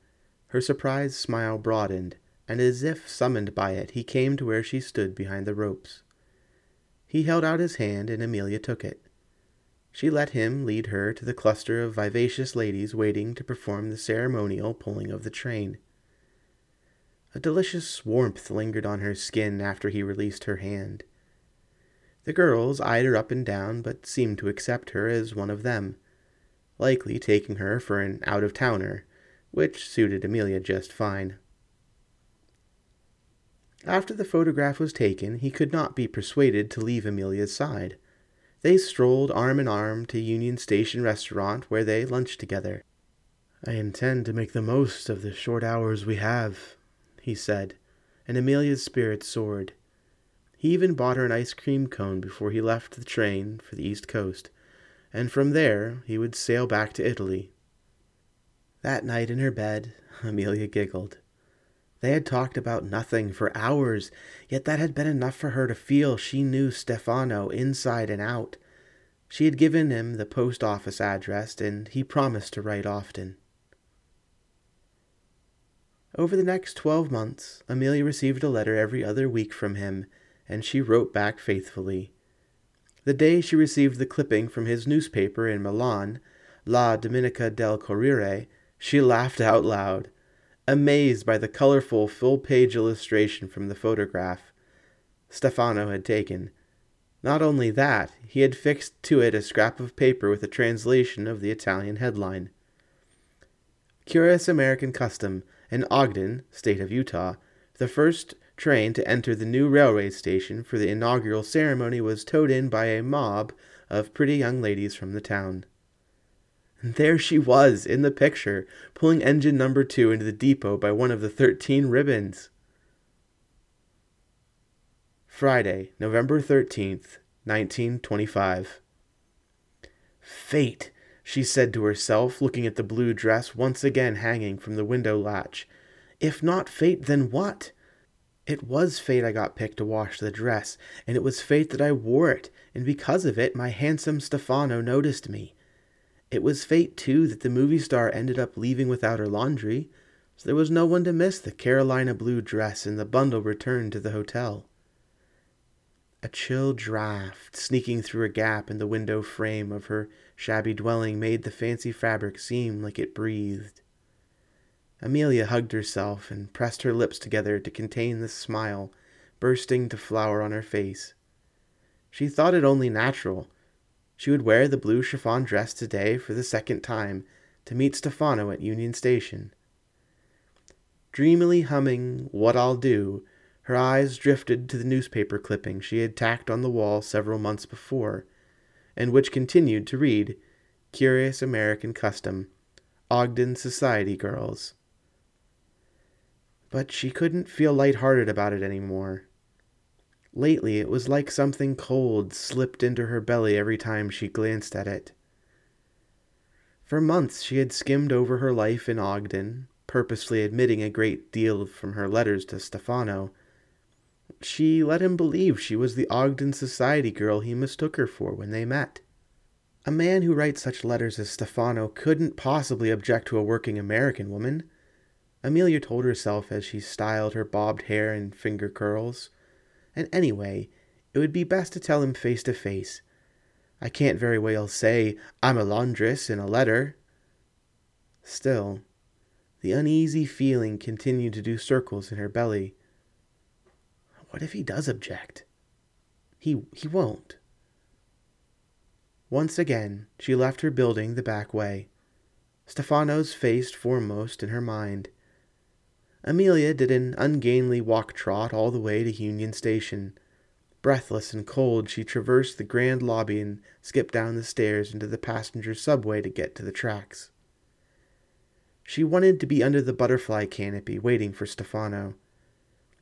Her 0.51 0.61
surprised 0.61 1.15
smile 1.15 1.59
broadened, 1.59 2.17
and 2.49 2.61
as 2.61 2.83
if 2.83 3.09
summoned 3.09 3.55
by 3.55 3.73
it, 3.73 3.93
he 3.93 4.03
came 4.03 4.37
to 4.37 4.45
where 4.47 4.65
she 4.65 4.81
stood 4.81 5.15
behind 5.15 5.47
the 5.47 5.55
ropes. 5.55 6.03
He 7.07 7.23
held 7.23 7.45
out 7.45 7.61
his 7.61 7.77
hand, 7.77 8.11
and 8.11 8.21
Amelia 8.21 8.59
took 8.59 8.85
it. 8.85 9.01
She 9.93 10.11
let 10.11 10.31
him 10.31 10.67
lead 10.67 10.87
her 10.87 11.13
to 11.13 11.25
the 11.25 11.35
cluster 11.35 11.81
of 11.85 11.95
vivacious 11.95 12.57
ladies 12.57 12.97
waiting 12.97 13.37
to 13.37 13.45
perform 13.45 13.91
the 13.91 13.97
ceremonial 13.97 14.75
pulling 14.75 15.13
of 15.13 15.23
the 15.23 15.31
train. 15.31 15.79
A 17.33 17.39
delicious 17.39 18.05
warmth 18.05 18.51
lingered 18.51 18.85
on 18.87 19.01
her 19.01 19.15
skin 19.15 19.61
after 19.61 19.89
he 19.89 20.03
released 20.03 20.45
her 20.45 20.57
hand. 20.57 21.05
The 22.25 22.33
girls 22.33 22.81
eyed 22.81 23.05
her 23.05 23.17
up 23.17 23.31
and 23.31 23.47
down, 23.47 23.83
but 23.83 24.05
seemed 24.05 24.39
to 24.39 24.49
accept 24.49 24.91
her 24.91 25.07
as 25.07 25.33
one 25.33 25.51
of 25.51 25.63
them, 25.63 25.95
likely 26.77 27.21
taking 27.21 27.57
her 27.57 27.79
for 27.79 28.01
an 28.01 28.21
out 28.27 28.43
of 28.43 28.53
towner 28.53 29.05
which 29.51 29.89
suited 29.89 30.25
Amelia 30.25 30.61
just 30.61 30.93
fine. 30.93 31.37
After 33.87 34.13
the 34.13 34.25
photograph 34.25 34.79
was 34.79 34.93
taken, 34.93 35.39
he 35.39 35.51
could 35.51 35.73
not 35.73 35.97
be 35.97 36.07
persuaded 36.07 36.71
to 36.71 36.81
leave 36.81 37.07
Amelia's 37.07 37.55
side. 37.55 37.97
They 38.63 38.77
strolled 38.77 39.31
arm 39.31 39.59
in 39.59 39.69
arm 39.69 40.05
to 40.07 40.21
Union 40.21 40.59
Station 40.59 41.03
restaurant 41.03 41.65
where 41.71 41.85
they 41.85 42.05
lunched 42.05 42.39
together. 42.39 42.85
I 43.67 43.73
intend 43.73 44.27
to 44.27 44.35
make 44.35 44.53
the 44.53 44.63
most 44.63 45.09
of 45.09 45.23
the 45.23 45.33
short 45.33 45.65
hours 45.65 46.05
we 46.05 46.17
have, 46.17 46.77
he 47.23 47.35
said, 47.35 47.75
and 48.29 48.37
Amelia's 48.37 48.85
spirits 48.85 49.27
soared. 49.29 49.73
He 50.59 50.69
even 50.69 50.93
bought 50.93 51.17
her 51.17 51.25
an 51.25 51.33
ice 51.33 51.55
cream 51.55 51.87
cone 51.87 52.21
before 52.21 52.51
he 52.51 52.61
left 52.61 52.97
the 52.97 53.05
train 53.05 53.61
for 53.65 53.77
the 53.77 53.87
East 53.87 54.07
Coast, 54.09 54.51
and 55.11 55.33
from 55.33 55.51
there 55.51 56.03
he 56.07 56.19
would 56.19 56.35
sail 56.35 56.67
back 56.67 56.93
to 56.95 57.07
Italy 57.07 57.50
that 58.83 59.05
night 59.05 59.31
in 59.31 59.39
her 59.39 59.51
bed, 59.51 59.95
Amelia 60.23 60.67
giggled. 60.67 61.19
They 62.01 62.13
had 62.13 62.25
talked 62.25 62.57
about 62.57 62.85
nothing 62.85 63.33
for 63.33 63.57
hours, 63.57 64.11
yet 64.49 64.65
that 64.65 64.79
had 64.79 64.95
been 64.95 65.07
enough 65.07 65.37
for 65.37 65.51
her 65.51 65.67
to 65.67 65.75
feel 65.75 66.17
she 66.17 66.43
knew 66.43 66.71
Stefano 66.71 67.49
inside 67.51 68.09
and 68.09 68.23
out. 68.23 68.57
She 69.29 69.45
had 69.45 69.59
given 69.59 69.91
him 69.91 70.15
the 70.15 70.27
post 70.27 70.65
office 70.65 71.01
address, 71.01 71.61
and 71.61 71.89
he 71.89 72.03
promised 72.03 72.55
to 72.55 72.63
write 72.63 72.87
often. 72.87 73.37
Over 76.17 76.37
the 76.37 76.43
next 76.43 76.75
twelve 76.75 77.11
months, 77.11 77.63
Amelia 77.69 78.05
received 78.05 78.43
a 78.43 78.49
letter 78.49 78.75
every 78.77 79.05
other 79.05 79.29
week 79.29 79.53
from 79.53 79.77
him, 79.77 80.07
and 80.49 80.65
she 80.65 80.81
wrote 80.81 81.13
back 81.13 81.39
faithfully. 81.39 82.13
The 83.05 83.15
day 83.15 83.41
she 83.41 83.57
received 83.57 83.99
the 83.99 84.07
clipping 84.07 84.49
from 84.49 84.67
his 84.67 84.87
newspaper 84.87 85.47
in 85.47 85.63
Milan, 85.63 86.19
La 86.65 86.97
Domenica 86.97 87.51
del 87.51 87.79
Corriere, 87.79 88.47
she 88.81 89.01
laughed 89.01 89.43
out 89.43 89.63
loud, 89.63 90.09
amazed 90.67 91.27
by 91.27 91.37
the 91.37 91.47
colorful 91.47 92.09
full 92.09 92.39
page 92.39 92.75
illustration 92.75 93.47
from 93.47 93.69
the 93.69 93.75
photograph 93.75 94.53
Stefano 95.29 95.91
had 95.91 96.03
taken. 96.05 96.51
Not 97.23 97.43
only 97.43 97.71
that, 97.71 98.11
he 98.27 98.41
had 98.41 98.57
fixed 98.57 99.01
to 99.05 99.21
it 99.21 99.35
a 99.35 99.43
scrap 99.43 99.81
of 99.81 99.97
paper 99.97 100.31
with 100.31 100.43
a 100.43 100.49
translation 100.49 101.27
of 101.27 101.43
the 101.43 101.51
Italian 101.51 101.97
headline. 101.97 102.49
Curious 104.07 104.49
American 104.49 104.93
custom 104.93 105.45
in 105.71 105.85
Ogden, 105.91 106.43
state 106.51 106.81
of 106.81 106.91
Utah, 106.91 107.35
the 107.75 107.87
first 107.87 108.35
train 108.57 108.95
to 108.95 109.07
enter 109.07 109.35
the 109.35 109.45
new 109.45 109.69
railway 109.69 110.09
station 110.09 110.65
for 110.65 110.79
the 110.79 110.89
inaugural 110.89 111.43
ceremony 111.43 112.01
was 112.01 112.25
towed 112.25 112.51
in 112.51 112.71
by 112.71 112.87
a 112.87 113.03
mob 113.03 113.53
of 113.91 114.15
pretty 114.15 114.37
young 114.37 114.63
ladies 114.63 114.95
from 114.95 115.13
the 115.13 115.21
town. 115.21 115.67
And 116.83 116.95
there 116.95 117.19
she 117.19 117.39
was 117.39 117.85
in 117.85 118.03
the 118.03 118.11
picture, 118.11 118.67
pulling 118.95 119.23
engine 119.23 119.57
number 119.57 119.85
two 119.85 120.11
into 120.11 120.25
the 120.25 120.33
depot 120.33 120.77
by 120.77 120.93
one 120.93 121.11
of 121.11 121.21
the 121.21 121.29
thirteen 121.29 121.87
ribbons. 121.87 122.49
Friday, 125.27 125.93
November 125.99 126.41
13th, 126.41 127.19
1925. 127.45 128.81
Fate, 130.21 130.91
she 131.23 131.43
said 131.43 131.73
to 131.73 131.85
herself, 131.85 132.43
looking 132.43 132.67
at 132.67 132.77
the 132.77 132.83
blue 132.83 133.15
dress 133.15 133.55
once 133.55 133.83
again 133.83 134.17
hanging 134.17 134.59
from 134.59 134.77
the 134.77 134.85
window 134.85 135.19
latch. 135.19 135.67
If 136.19 136.43
not 136.43 136.69
fate, 136.69 137.07
then 137.07 137.31
what? 137.31 137.73
It 138.47 138.65
was 138.65 138.99
fate 138.99 139.25
I 139.25 139.33
got 139.33 139.57
picked 139.57 139.79
to 139.79 139.85
wash 139.85 140.19
the 140.19 140.31
dress, 140.31 140.77
and 141.07 141.17
it 141.17 141.23
was 141.23 141.41
fate 141.41 141.71
that 141.71 141.81
I 141.81 141.93
wore 141.93 142.31
it, 142.31 142.51
and 142.75 142.85
because 142.85 143.25
of 143.25 143.39
it, 143.39 143.57
my 143.57 143.69
handsome 143.69 144.21
Stefano 144.21 144.81
noticed 144.81 145.29
me. 145.29 145.55
It 146.31 146.43
was 146.43 146.65
fate, 146.65 146.97
too, 146.97 147.27
that 147.27 147.41
the 147.41 147.51
movie 147.51 147.79
star 147.79 148.11
ended 148.15 148.39
up 148.39 148.57
leaving 148.57 148.89
without 148.89 149.19
her 149.19 149.27
laundry, 149.27 149.91
so 150.37 150.47
there 150.47 150.55
was 150.55 150.71
no 150.71 150.87
one 150.87 151.05
to 151.05 151.13
miss 151.13 151.39
the 151.39 151.51
Carolina 151.51 152.15
blue 152.15 152.41
dress 152.41 152.87
and 152.87 152.99
the 152.99 153.05
bundle 153.05 153.43
returned 153.43 153.93
to 153.93 154.01
the 154.01 154.13
hotel. 154.13 154.65
A 156.23 156.29
chill 156.29 156.73
draught 156.73 157.35
sneaking 157.53 158.03
through 158.03 158.25
a 158.25 158.29
gap 158.29 158.71
in 158.71 158.79
the 158.79 158.87
window 158.87 159.23
frame 159.23 159.73
of 159.73 159.87
her 159.87 160.09
shabby 160.37 160.75
dwelling 160.75 161.19
made 161.19 161.43
the 161.43 161.51
fancy 161.51 161.93
fabric 161.93 162.39
seem 162.39 162.83
like 162.83 162.99
it 162.99 163.15
breathed. 163.15 163.81
Amelia 165.03 165.47
hugged 165.47 165.73
herself 165.73 166.31
and 166.31 166.53
pressed 166.53 166.83
her 166.83 166.93
lips 166.93 167.19
together 167.19 167.59
to 167.59 167.71
contain 167.71 168.21
the 168.21 168.29
smile 168.29 168.93
bursting 169.41 169.89
to 169.89 169.97
flower 169.97 170.43
on 170.43 170.53
her 170.53 170.63
face. 170.63 171.15
She 172.11 172.29
thought 172.29 172.55
it 172.55 172.65
only 172.65 172.91
natural. 172.91 173.49
She 174.21 174.31
would 174.31 174.43
wear 174.43 174.69
the 174.69 174.77
blue 174.77 175.01
chiffon 175.01 175.45
dress 175.45 175.73
today 175.73 176.19
for 176.19 176.35
the 176.35 176.43
second 176.43 176.83
time 176.83 177.25
to 177.65 177.75
meet 177.75 177.97
Stefano 177.97 178.51
at 178.51 178.61
Union 178.61 178.93
Station. 178.93 179.55
Dreamily 181.11 181.63
humming 181.63 182.29
What 182.31 182.55
I'll 182.55 182.77
Do, 182.77 183.25
her 183.63 183.77
eyes 183.77 184.19
drifted 184.19 184.69
to 184.69 184.77
the 184.77 184.85
newspaper 184.85 185.39
clipping 185.39 185.81
she 185.81 186.01
had 186.01 186.19
tacked 186.19 186.51
on 186.51 186.61
the 186.61 186.69
wall 186.69 187.01
several 187.01 187.39
months 187.39 187.65
before, 187.65 188.27
and 188.95 189.11
which 189.11 189.33
continued 189.33 189.87
to 189.87 189.97
read 189.97 190.37
Curious 190.93 191.41
American 191.41 191.95
Custom, 191.95 192.49
Ogden 193.11 193.57
Society 193.57 194.19
Girls 194.19 194.75
but 196.69 196.93
she 196.93 197.11
couldn't 197.11 197.49
feel 197.49 197.73
light-hearted 197.73 198.29
about 198.29 198.53
it 198.53 198.63
anymore. 198.63 199.23
Lately, 200.35 200.79
it 200.79 200.89
was 200.89 201.09
like 201.09 201.31
something 201.31 201.75
cold 201.75 202.33
slipped 202.33 202.83
into 202.83 203.07
her 203.07 203.21
belly 203.21 203.57
every 203.57 203.77
time 203.77 204.11
she 204.11 204.29
glanced 204.29 204.77
at 204.77 204.87
it. 204.87 205.13
For 206.85 207.01
months, 207.01 207.43
she 207.43 207.59
had 207.59 207.73
skimmed 207.73 208.13
over 208.13 208.39
her 208.39 208.53
life 208.53 208.89
in 208.89 208.99
Ogden, 208.99 209.69
purposely 209.87 210.43
admitting 210.43 210.83
a 210.83 210.91
great 210.91 211.33
deal 211.33 211.67
from 211.67 211.95
her 211.95 212.09
letters 212.09 212.45
to 212.47 212.61
Stefano. 212.61 213.33
She 214.41 214.85
let 214.85 215.03
him 215.03 215.17
believe 215.17 215.61
she 215.61 215.77
was 215.77 215.95
the 215.95 216.09
Ogden 216.09 216.53
society 216.53 217.11
girl 217.11 217.41
he 217.41 217.55
mistook 217.55 217.97
her 217.97 218.07
for 218.07 218.33
when 218.33 218.51
they 218.51 218.65
met. 218.65 219.01
A 219.85 219.91
man 219.91 220.23
who 220.23 220.35
writes 220.35 220.63
such 220.63 220.85
letters 220.85 221.19
as 221.19 221.31
Stefano 221.31 221.89
couldn't 221.89 222.37
possibly 222.37 222.91
object 222.91 223.29
to 223.29 223.39
a 223.39 223.43
working 223.43 223.79
American 223.79 224.31
woman. 224.31 224.63
Amelia 225.43 225.81
told 225.81 226.05
herself 226.05 226.53
as 226.53 226.65
she 226.65 226.81
styled 226.81 227.35
her 227.35 227.45
bobbed 227.45 227.83
hair 227.83 228.13
and 228.13 228.35
finger 228.35 228.69
curls. 228.69 229.31
And 229.95 230.09
anyway, 230.13 230.69
it 231.13 231.19
would 231.19 231.33
be 231.33 231.45
best 231.45 231.73
to 231.75 231.81
tell 231.81 232.03
him 232.03 232.15
face 232.15 232.43
to 232.45 232.55
face. 232.55 233.03
I 233.81 233.89
can't 233.89 234.19
very 234.19 234.39
well 234.39 234.69
say, 234.69 235.17
I'm 235.43 235.59
a 235.59 235.65
laundress 235.65 236.31
in 236.31 236.39
a 236.39 236.47
letter. 236.47 236.97
Still, 238.23 238.81
the 239.61 239.73
uneasy 239.73 240.25
feeling 240.25 240.79
continued 240.79 241.33
to 241.35 241.43
do 241.43 241.59
circles 241.59 242.13
in 242.13 242.19
her 242.19 242.29
belly. 242.29 242.75
What 244.31 244.43
if 244.43 244.53
he 244.53 244.63
does 244.63 244.89
object? 244.89 245.45
He, 246.39 246.63
he 246.75 246.89
won't. 246.89 247.37
Once 249.29 249.59
again, 249.59 250.07
she 250.19 250.35
left 250.35 250.61
her 250.61 250.71
building 250.71 251.15
the 251.15 251.23
back 251.23 251.55
way, 251.55 251.89
Stefano's 252.67 253.35
face 253.35 253.73
foremost 253.73 254.45
in 254.45 254.49
her 254.49 254.61
mind. 254.61 255.09
Amelia 256.23 256.75
did 256.75 256.91
an 256.91 257.15
ungainly 257.17 257.81
walk 257.81 258.13
trot 258.13 258.53
all 258.53 258.71
the 258.71 258.81
way 258.81 259.03
to 259.03 259.11
Union 259.11 259.53
Station. 259.53 260.13
Breathless 260.83 261.33
and 261.33 261.47
cold, 261.47 261.89
she 261.89 262.05
traversed 262.05 262.59
the 262.59 262.65
grand 262.65 263.03
lobby 263.03 263.41
and 263.41 263.61
skipped 263.81 264.13
down 264.13 264.35
the 264.35 264.45
stairs 264.45 264.93
into 264.93 265.07
the 265.07 265.19
passenger 265.19 265.75
subway 265.75 266.21
to 266.23 266.29
get 266.29 266.55
to 266.57 266.63
the 266.63 266.73
tracks. 266.73 267.31
She 268.83 269.05
wanted 269.05 269.41
to 269.41 269.47
be 269.47 269.63
under 269.63 269.81
the 269.81 269.93
butterfly 269.93 270.47
canopy, 270.47 270.99
waiting 270.99 271.33
for 271.33 271.47
Stefano. 271.47 272.15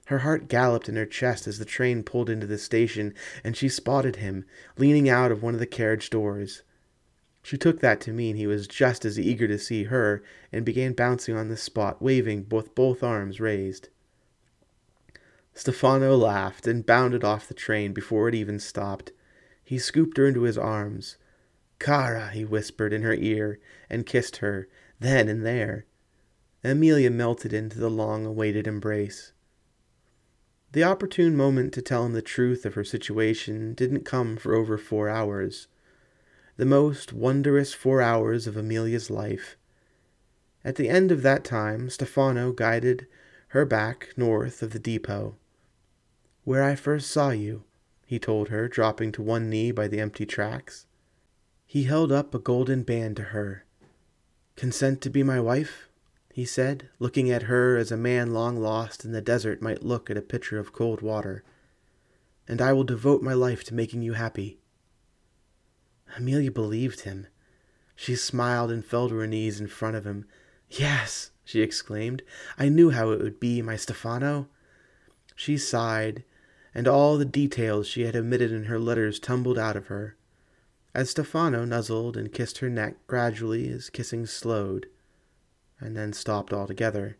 Her 0.06 0.18
heart 0.18 0.48
galloped 0.48 0.88
in 0.88 0.96
her 0.96 1.06
chest 1.06 1.46
as 1.46 1.58
the 1.58 1.64
train 1.64 2.02
pulled 2.02 2.30
into 2.30 2.46
the 2.46 2.58
station, 2.58 3.14
and 3.42 3.56
she 3.56 3.68
spotted 3.68 4.16
him, 4.16 4.44
leaning 4.76 5.08
out 5.08 5.32
of 5.32 5.42
one 5.42 5.54
of 5.54 5.60
the 5.60 5.66
carriage 5.66 6.10
doors. 6.10 6.62
She 7.48 7.56
took 7.56 7.80
that 7.80 8.02
to 8.02 8.12
mean 8.12 8.36
he 8.36 8.46
was 8.46 8.68
just 8.68 9.06
as 9.06 9.18
eager 9.18 9.48
to 9.48 9.58
see 9.58 9.84
her 9.84 10.22
and 10.52 10.66
began 10.66 10.92
bouncing 10.92 11.34
on 11.34 11.48
the 11.48 11.56
spot, 11.56 12.02
waving 12.02 12.46
with 12.50 12.74
both 12.74 13.02
arms 13.02 13.40
raised. 13.40 13.88
Stefano 15.54 16.14
laughed 16.14 16.66
and 16.66 16.84
bounded 16.84 17.24
off 17.24 17.48
the 17.48 17.54
train 17.54 17.94
before 17.94 18.28
it 18.28 18.34
even 18.34 18.58
stopped. 18.58 19.12
He 19.64 19.78
scooped 19.78 20.18
her 20.18 20.26
into 20.26 20.42
his 20.42 20.58
arms. 20.58 21.16
Cara, 21.78 22.28
he 22.32 22.44
whispered 22.44 22.92
in 22.92 23.00
her 23.00 23.14
ear 23.14 23.58
and 23.88 24.04
kissed 24.04 24.36
her, 24.44 24.68
then 25.00 25.26
and 25.26 25.42
there. 25.46 25.86
Amelia 26.62 27.10
melted 27.10 27.54
into 27.54 27.78
the 27.78 27.88
long 27.88 28.26
awaited 28.26 28.66
embrace. 28.66 29.32
The 30.72 30.84
opportune 30.84 31.34
moment 31.34 31.72
to 31.72 31.80
tell 31.80 32.04
him 32.04 32.12
the 32.12 32.20
truth 32.20 32.66
of 32.66 32.74
her 32.74 32.84
situation 32.84 33.72
didn't 33.72 34.04
come 34.04 34.36
for 34.36 34.54
over 34.54 34.76
four 34.76 35.08
hours 35.08 35.66
the 36.58 36.66
most 36.66 37.12
wondrous 37.12 37.72
four 37.72 38.02
hours 38.02 38.48
of 38.48 38.56
Amelia's 38.56 39.10
life. 39.10 39.56
At 40.64 40.74
the 40.74 40.88
end 40.88 41.12
of 41.12 41.22
that 41.22 41.44
time, 41.44 41.88
Stefano 41.88 42.50
guided 42.50 43.06
her 43.48 43.64
back 43.64 44.12
north 44.16 44.60
of 44.60 44.72
the 44.72 44.80
depot. 44.80 45.36
Where 46.42 46.64
I 46.64 46.74
first 46.74 47.12
saw 47.12 47.30
you, 47.30 47.62
he 48.04 48.18
told 48.18 48.48
her, 48.48 48.66
dropping 48.66 49.12
to 49.12 49.22
one 49.22 49.48
knee 49.48 49.70
by 49.70 49.86
the 49.86 50.00
empty 50.00 50.26
tracks. 50.26 50.86
He 51.64 51.84
held 51.84 52.10
up 52.10 52.34
a 52.34 52.40
golden 52.40 52.82
band 52.82 53.14
to 53.16 53.24
her. 53.24 53.64
Consent 54.56 55.00
to 55.02 55.10
be 55.10 55.22
my 55.22 55.38
wife? 55.38 55.88
he 56.32 56.44
said, 56.44 56.88
looking 56.98 57.30
at 57.30 57.44
her 57.44 57.76
as 57.76 57.92
a 57.92 57.96
man 57.96 58.32
long 58.32 58.60
lost 58.60 59.04
in 59.04 59.12
the 59.12 59.20
desert 59.20 59.62
might 59.62 59.84
look 59.84 60.10
at 60.10 60.16
a 60.16 60.22
pitcher 60.22 60.58
of 60.58 60.72
cold 60.72 61.02
water. 61.02 61.44
And 62.48 62.60
I 62.60 62.72
will 62.72 62.84
devote 62.84 63.22
my 63.22 63.34
life 63.34 63.62
to 63.64 63.74
making 63.74 64.02
you 64.02 64.14
happy. 64.14 64.57
Amelia 66.16 66.50
believed 66.50 67.00
him. 67.00 67.26
She 67.94 68.14
smiled 68.14 68.70
and 68.70 68.84
fell 68.84 69.08
to 69.08 69.16
her 69.16 69.26
knees 69.26 69.60
in 69.60 69.66
front 69.66 69.96
of 69.96 70.04
him. 70.04 70.26
Yes, 70.70 71.30
she 71.44 71.62
exclaimed. 71.62 72.22
I 72.58 72.68
knew 72.68 72.90
how 72.90 73.10
it 73.10 73.20
would 73.20 73.40
be, 73.40 73.62
my 73.62 73.76
Stefano. 73.76 74.48
She 75.34 75.56
sighed, 75.56 76.24
and 76.74 76.86
all 76.86 77.16
the 77.16 77.24
details 77.24 77.86
she 77.86 78.02
had 78.02 78.16
omitted 78.16 78.52
in 78.52 78.64
her 78.64 78.78
letters 78.78 79.18
tumbled 79.18 79.58
out 79.58 79.76
of 79.76 79.86
her. 79.86 80.16
As 80.94 81.10
Stefano 81.10 81.64
nuzzled 81.64 82.16
and 82.16 82.32
kissed 82.32 82.58
her 82.58 82.68
neck 82.68 82.96
gradually, 83.06 83.68
his 83.68 83.90
kissing 83.90 84.26
slowed, 84.26 84.88
and 85.80 85.96
then 85.96 86.12
stopped 86.12 86.52
altogether. 86.52 87.16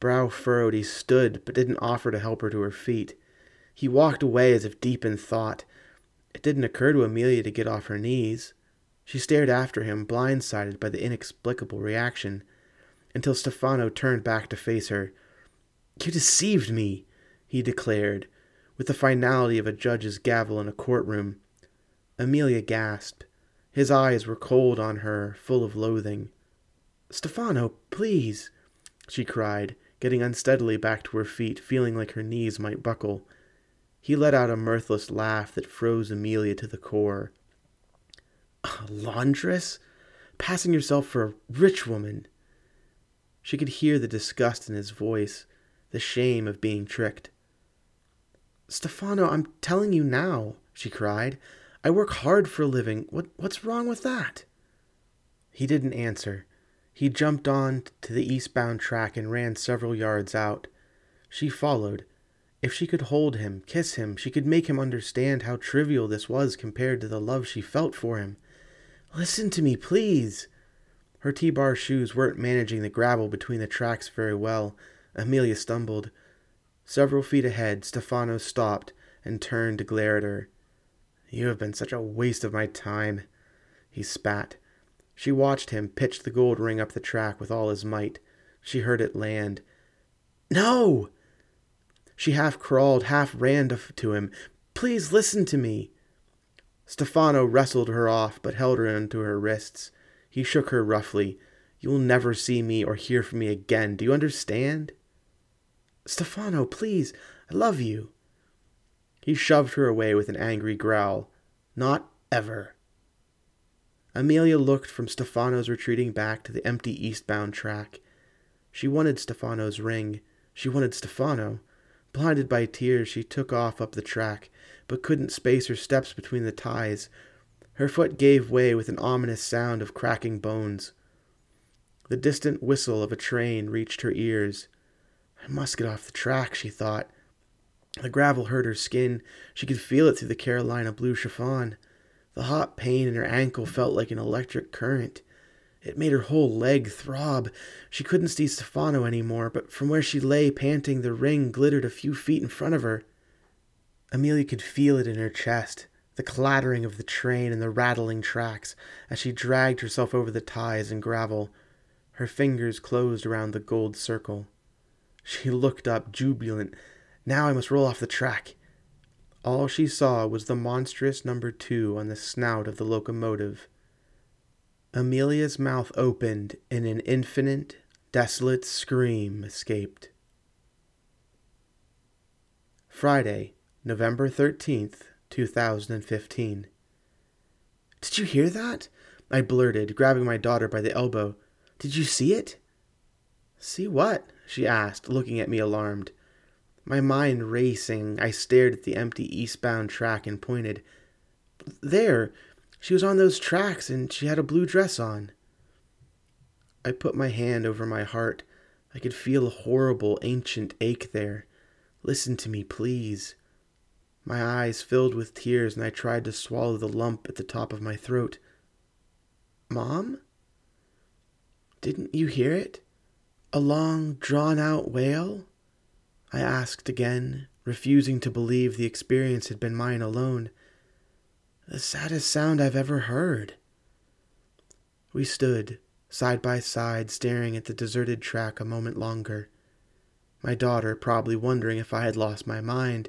Brow 0.00 0.28
furrowed, 0.28 0.74
he 0.74 0.82
stood, 0.82 1.42
but 1.44 1.54
didn't 1.54 1.78
offer 1.78 2.10
to 2.10 2.18
help 2.18 2.42
her 2.42 2.50
to 2.50 2.60
her 2.60 2.70
feet. 2.70 3.14
He 3.74 3.88
walked 3.88 4.22
away 4.22 4.52
as 4.52 4.64
if 4.64 4.80
deep 4.80 5.04
in 5.04 5.16
thought, 5.16 5.64
it 6.34 6.42
didn't 6.42 6.64
occur 6.64 6.92
to 6.92 7.04
Amelia 7.04 7.42
to 7.42 7.50
get 7.50 7.68
off 7.68 7.86
her 7.86 7.98
knees. 7.98 8.54
She 9.04 9.18
stared 9.18 9.50
after 9.50 9.82
him, 9.82 10.06
blindsided 10.06 10.78
by 10.80 10.88
the 10.88 11.02
inexplicable 11.02 11.80
reaction, 11.80 12.42
until 13.14 13.34
Stefano 13.34 13.88
turned 13.88 14.24
back 14.24 14.48
to 14.48 14.56
face 14.56 14.88
her. 14.88 15.12
You 16.02 16.10
deceived 16.10 16.70
me, 16.70 17.04
he 17.46 17.62
declared, 17.62 18.26
with 18.78 18.86
the 18.86 18.94
finality 18.94 19.58
of 19.58 19.66
a 19.66 19.72
judge's 19.72 20.18
gavel 20.18 20.60
in 20.60 20.68
a 20.68 20.72
courtroom. 20.72 21.36
Amelia 22.18 22.62
gasped. 22.62 23.26
His 23.72 23.90
eyes 23.90 24.26
were 24.26 24.36
cold 24.36 24.78
on 24.78 24.96
her, 24.96 25.36
full 25.42 25.64
of 25.64 25.76
loathing. 25.76 26.30
Stefano, 27.10 27.72
please, 27.90 28.50
she 29.08 29.24
cried, 29.24 29.76
getting 30.00 30.22
unsteadily 30.22 30.76
back 30.76 31.02
to 31.04 31.16
her 31.16 31.24
feet, 31.24 31.58
feeling 31.58 31.96
like 31.96 32.12
her 32.12 32.22
knees 32.22 32.58
might 32.58 32.82
buckle. 32.82 33.22
He 34.04 34.16
let 34.16 34.34
out 34.34 34.50
a 34.50 34.56
mirthless 34.56 35.12
laugh 35.12 35.54
that 35.54 35.70
froze 35.70 36.10
Amelia 36.10 36.56
to 36.56 36.66
the 36.66 36.76
core. 36.76 37.30
A 38.64 38.70
laundress? 38.90 39.78
Passing 40.38 40.74
yourself 40.74 41.06
for 41.06 41.22
a 41.22 41.34
rich 41.48 41.86
woman? 41.86 42.26
She 43.42 43.56
could 43.56 43.68
hear 43.68 44.00
the 44.00 44.08
disgust 44.08 44.68
in 44.68 44.74
his 44.74 44.90
voice, 44.90 45.46
the 45.92 46.00
shame 46.00 46.48
of 46.48 46.60
being 46.60 46.84
tricked. 46.84 47.30
Stefano, 48.66 49.30
I'm 49.30 49.52
telling 49.60 49.92
you 49.92 50.02
now, 50.02 50.54
she 50.74 50.90
cried. 50.90 51.38
I 51.84 51.90
work 51.90 52.10
hard 52.10 52.50
for 52.50 52.62
a 52.62 52.66
living. 52.66 53.06
What, 53.10 53.26
what's 53.36 53.64
wrong 53.64 53.86
with 53.86 54.02
that? 54.02 54.44
He 55.52 55.64
didn't 55.64 55.92
answer. 55.92 56.44
He 56.92 57.08
jumped 57.08 57.46
on 57.46 57.84
to 58.00 58.12
the 58.12 58.26
eastbound 58.26 58.80
track 58.80 59.16
and 59.16 59.30
ran 59.30 59.54
several 59.54 59.94
yards 59.94 60.34
out. 60.34 60.66
She 61.28 61.48
followed. 61.48 62.04
If 62.62 62.72
she 62.72 62.86
could 62.86 63.02
hold 63.02 63.36
him, 63.36 63.64
kiss 63.66 63.94
him, 63.94 64.14
she 64.16 64.30
could 64.30 64.46
make 64.46 64.68
him 64.68 64.78
understand 64.78 65.42
how 65.42 65.56
trivial 65.56 66.06
this 66.06 66.28
was 66.28 66.54
compared 66.54 67.00
to 67.00 67.08
the 67.08 67.20
love 67.20 67.46
she 67.46 67.60
felt 67.60 67.94
for 67.94 68.18
him. 68.18 68.36
Listen 69.16 69.50
to 69.50 69.62
me, 69.62 69.76
please. 69.76 70.46
Her 71.18 71.32
T 71.32 71.50
bar 71.50 71.74
shoes 71.74 72.14
weren't 72.14 72.38
managing 72.38 72.82
the 72.82 72.88
gravel 72.88 73.28
between 73.28 73.58
the 73.58 73.66
tracks 73.66 74.08
very 74.08 74.34
well. 74.34 74.76
Amelia 75.16 75.56
stumbled. 75.56 76.10
Several 76.84 77.22
feet 77.22 77.44
ahead, 77.44 77.84
Stefano 77.84 78.38
stopped 78.38 78.92
and 79.24 79.42
turned 79.42 79.78
to 79.78 79.84
glare 79.84 80.16
at 80.16 80.22
her. 80.22 80.48
You 81.30 81.48
have 81.48 81.58
been 81.58 81.74
such 81.74 81.92
a 81.92 82.00
waste 82.00 82.44
of 82.44 82.52
my 82.52 82.66
time, 82.66 83.22
he 83.90 84.02
spat. 84.02 84.56
She 85.14 85.32
watched 85.32 85.70
him 85.70 85.88
pitch 85.88 86.22
the 86.22 86.30
gold 86.30 86.60
ring 86.60 86.80
up 86.80 86.92
the 86.92 87.00
track 87.00 87.40
with 87.40 87.50
all 87.50 87.70
his 87.70 87.84
might. 87.84 88.18
She 88.60 88.80
heard 88.80 89.00
it 89.00 89.16
land. 89.16 89.62
No! 90.50 91.10
She 92.22 92.30
half 92.30 92.56
crawled, 92.56 93.02
half 93.06 93.34
ran 93.36 93.68
to 93.96 94.12
him. 94.12 94.30
Please 94.74 95.12
listen 95.12 95.44
to 95.46 95.58
me. 95.58 95.90
Stefano 96.86 97.44
wrestled 97.44 97.88
her 97.88 98.08
off, 98.08 98.40
but 98.40 98.54
held 98.54 98.78
her 98.78 98.86
into 98.86 99.18
her 99.18 99.40
wrists. 99.40 99.90
He 100.30 100.44
shook 100.44 100.70
her 100.70 100.84
roughly. 100.84 101.40
You'll 101.80 101.98
never 101.98 102.32
see 102.32 102.62
me 102.62 102.84
or 102.84 102.94
hear 102.94 103.24
from 103.24 103.40
me 103.40 103.48
again. 103.48 103.96
Do 103.96 104.04
you 104.04 104.12
understand? 104.12 104.92
Stefano, 106.06 106.64
please, 106.64 107.12
I 107.50 107.56
love 107.56 107.80
you. 107.80 108.12
He 109.22 109.34
shoved 109.34 109.74
her 109.74 109.88
away 109.88 110.14
with 110.14 110.28
an 110.28 110.36
angry 110.36 110.76
growl. 110.76 111.28
Not 111.74 112.08
ever. 112.30 112.76
Amelia 114.14 114.58
looked 114.58 114.92
from 114.92 115.08
Stefano's 115.08 115.68
retreating 115.68 116.12
back 116.12 116.44
to 116.44 116.52
the 116.52 116.64
empty 116.64 117.04
eastbound 117.04 117.52
track. 117.52 117.98
She 118.70 118.86
wanted 118.86 119.18
Stefano's 119.18 119.80
ring. 119.80 120.20
She 120.54 120.68
wanted 120.68 120.94
Stefano. 120.94 121.58
Blinded 122.12 122.48
by 122.48 122.66
tears, 122.66 123.08
she 123.08 123.24
took 123.24 123.52
off 123.52 123.80
up 123.80 123.92
the 123.92 124.02
track, 124.02 124.50
but 124.86 125.02
couldn't 125.02 125.32
space 125.32 125.68
her 125.68 125.76
steps 125.76 126.12
between 126.12 126.44
the 126.44 126.52
ties. 126.52 127.08
Her 127.74 127.88
foot 127.88 128.18
gave 128.18 128.50
way 128.50 128.74
with 128.74 128.88
an 128.88 128.98
ominous 128.98 129.42
sound 129.42 129.80
of 129.80 129.94
cracking 129.94 130.38
bones. 130.38 130.92
The 132.10 132.16
distant 132.18 132.62
whistle 132.62 133.02
of 133.02 133.12
a 133.12 133.16
train 133.16 133.70
reached 133.70 134.02
her 134.02 134.12
ears. 134.12 134.68
I 135.42 135.48
must 135.48 135.78
get 135.78 135.86
off 135.86 136.04
the 136.04 136.12
track, 136.12 136.54
she 136.54 136.68
thought. 136.68 137.08
The 138.00 138.10
gravel 138.10 138.46
hurt 138.46 138.66
her 138.66 138.74
skin. 138.74 139.22
She 139.54 139.66
could 139.66 139.80
feel 139.80 140.06
it 140.08 140.18
through 140.18 140.28
the 140.28 140.34
Carolina 140.34 140.92
blue 140.92 141.14
chiffon. 141.14 141.76
The 142.34 142.44
hot 142.44 142.76
pain 142.76 143.08
in 143.08 143.14
her 143.14 143.24
ankle 143.24 143.66
felt 143.66 143.94
like 143.94 144.10
an 144.10 144.18
electric 144.18 144.72
current. 144.72 145.22
It 145.82 145.98
made 145.98 146.12
her 146.12 146.20
whole 146.20 146.50
leg 146.50 146.90
throb. 146.90 147.50
She 147.90 148.04
couldn't 148.04 148.28
see 148.28 148.46
Stefano 148.46 149.04
any 149.04 149.22
more, 149.22 149.50
but 149.50 149.72
from 149.72 149.88
where 149.88 150.02
she 150.02 150.20
lay 150.20 150.50
panting, 150.50 151.02
the 151.02 151.12
ring 151.12 151.50
glittered 151.50 151.84
a 151.84 151.90
few 151.90 152.14
feet 152.14 152.42
in 152.42 152.48
front 152.48 152.74
of 152.74 152.82
her. 152.82 153.02
Amelia 154.12 154.44
could 154.44 154.62
feel 154.62 154.96
it 154.96 155.06
in 155.06 155.16
her 155.16 155.30
chest, 155.30 155.86
the 156.14 156.22
clattering 156.22 156.84
of 156.84 156.98
the 156.98 157.02
train 157.02 157.52
and 157.52 157.60
the 157.60 157.70
rattling 157.70 158.22
tracks, 158.22 158.76
as 159.10 159.18
she 159.18 159.32
dragged 159.32 159.80
herself 159.80 160.14
over 160.14 160.30
the 160.30 160.40
ties 160.40 160.92
and 160.92 161.02
gravel. 161.02 161.50
Her 162.12 162.26
fingers 162.26 162.78
closed 162.78 163.26
around 163.26 163.50
the 163.50 163.60
gold 163.60 163.96
circle. 163.96 164.46
She 165.24 165.50
looked 165.50 165.88
up, 165.88 166.12
jubilant, 166.12 166.74
now 167.24 167.46
I 167.46 167.52
must 167.52 167.70
roll 167.70 167.86
off 167.86 168.00
the 168.00 168.06
track. 168.06 168.56
All 169.44 169.68
she 169.68 169.86
saw 169.86 170.26
was 170.26 170.44
the 170.44 170.56
monstrous 170.56 171.24
number 171.24 171.50
two 171.50 171.96
on 171.98 172.08
the 172.08 172.16
snout 172.16 172.68
of 172.68 172.76
the 172.76 172.84
locomotive. 172.84 173.68
Amelia's 174.94 175.58
mouth 175.58 175.90
opened, 175.96 176.56
and 176.70 176.86
an 176.86 177.00
infinite, 177.00 177.76
desolate 178.12 178.64
scream 178.64 179.42
escaped. 179.42 180.10
Friday, 182.88 183.54
November 183.84 184.28
13th, 184.28 185.00
2015. 185.30 186.66
Did 188.02 188.18
you 188.18 188.24
hear 188.26 188.50
that? 188.50 188.88
I 189.30 189.40
blurted, 189.40 189.96
grabbing 189.96 190.24
my 190.24 190.36
daughter 190.36 190.68
by 190.68 190.82
the 190.82 190.92
elbow. 190.92 191.36
Did 191.78 191.96
you 191.96 192.04
see 192.04 192.34
it? 192.34 192.58
See 193.58 193.88
what? 193.88 194.26
she 194.46 194.66
asked, 194.66 195.08
looking 195.08 195.40
at 195.40 195.48
me 195.48 195.58
alarmed. 195.58 196.10
My 196.84 197.00
mind 197.00 197.50
racing, 197.50 198.20
I 198.20 198.30
stared 198.30 198.74
at 198.74 198.82
the 198.82 198.96
empty 198.96 199.24
eastbound 199.40 199.88
track 199.88 200.26
and 200.26 200.42
pointed. 200.42 200.82
There! 201.80 202.32
She 202.82 202.94
was 202.94 203.04
on 203.04 203.16
those 203.16 203.38
tracks 203.38 203.88
and 203.88 204.12
she 204.12 204.26
had 204.26 204.40
a 204.40 204.42
blue 204.42 204.66
dress 204.66 204.98
on. 204.98 205.30
I 206.84 206.90
put 206.90 207.14
my 207.14 207.28
hand 207.28 207.64
over 207.64 207.86
my 207.86 208.02
heart. 208.02 208.42
I 208.92 208.98
could 208.98 209.14
feel 209.14 209.46
a 209.46 209.50
horrible, 209.50 210.18
ancient 210.22 210.74
ache 210.80 211.12
there. 211.12 211.46
Listen 212.02 212.36
to 212.38 212.48
me, 212.48 212.64
please. 212.64 213.36
My 214.24 214.42
eyes 214.44 214.82
filled 214.82 215.14
with 215.14 215.32
tears 215.32 215.76
and 215.76 215.84
I 215.84 215.90
tried 215.90 216.24
to 216.24 216.32
swallow 216.32 216.76
the 216.76 216.88
lump 216.88 217.28
at 217.28 217.36
the 217.36 217.44
top 217.44 217.72
of 217.72 217.80
my 217.80 217.94
throat. 217.94 218.38
Mom? 219.70 220.18
Didn't 221.82 222.12
you 222.12 222.26
hear 222.26 222.50
it? 222.50 222.80
A 223.52 223.60
long, 223.60 224.14
drawn 224.14 224.58
out 224.58 224.90
wail? 224.90 225.44
I 226.32 226.40
asked 226.40 226.88
again, 226.88 227.46
refusing 227.64 228.18
to 228.18 228.30
believe 228.30 228.76
the 228.76 228.86
experience 228.86 229.50
had 229.50 229.60
been 229.60 229.76
mine 229.76 230.02
alone. 230.02 230.50
The 231.72 231.78
saddest 231.78 232.30
sound 232.30 232.60
I've 232.60 232.76
ever 232.76 232.98
heard. 232.98 233.54
We 235.14 235.24
stood, 235.24 235.78
side 236.10 236.42
by 236.42 236.60
side, 236.60 237.10
staring 237.10 237.56
at 237.56 237.64
the 237.64 237.72
deserted 237.72 238.20
track 238.20 238.60
a 238.60 238.64
moment 238.66 238.98
longer. 238.98 239.48
My 240.42 240.54
daughter 240.54 240.94
probably 240.94 241.34
wondering 241.34 241.78
if 241.78 241.94
I 241.94 242.04
had 242.04 242.14
lost 242.14 242.46
my 242.46 242.60
mind, 242.60 243.08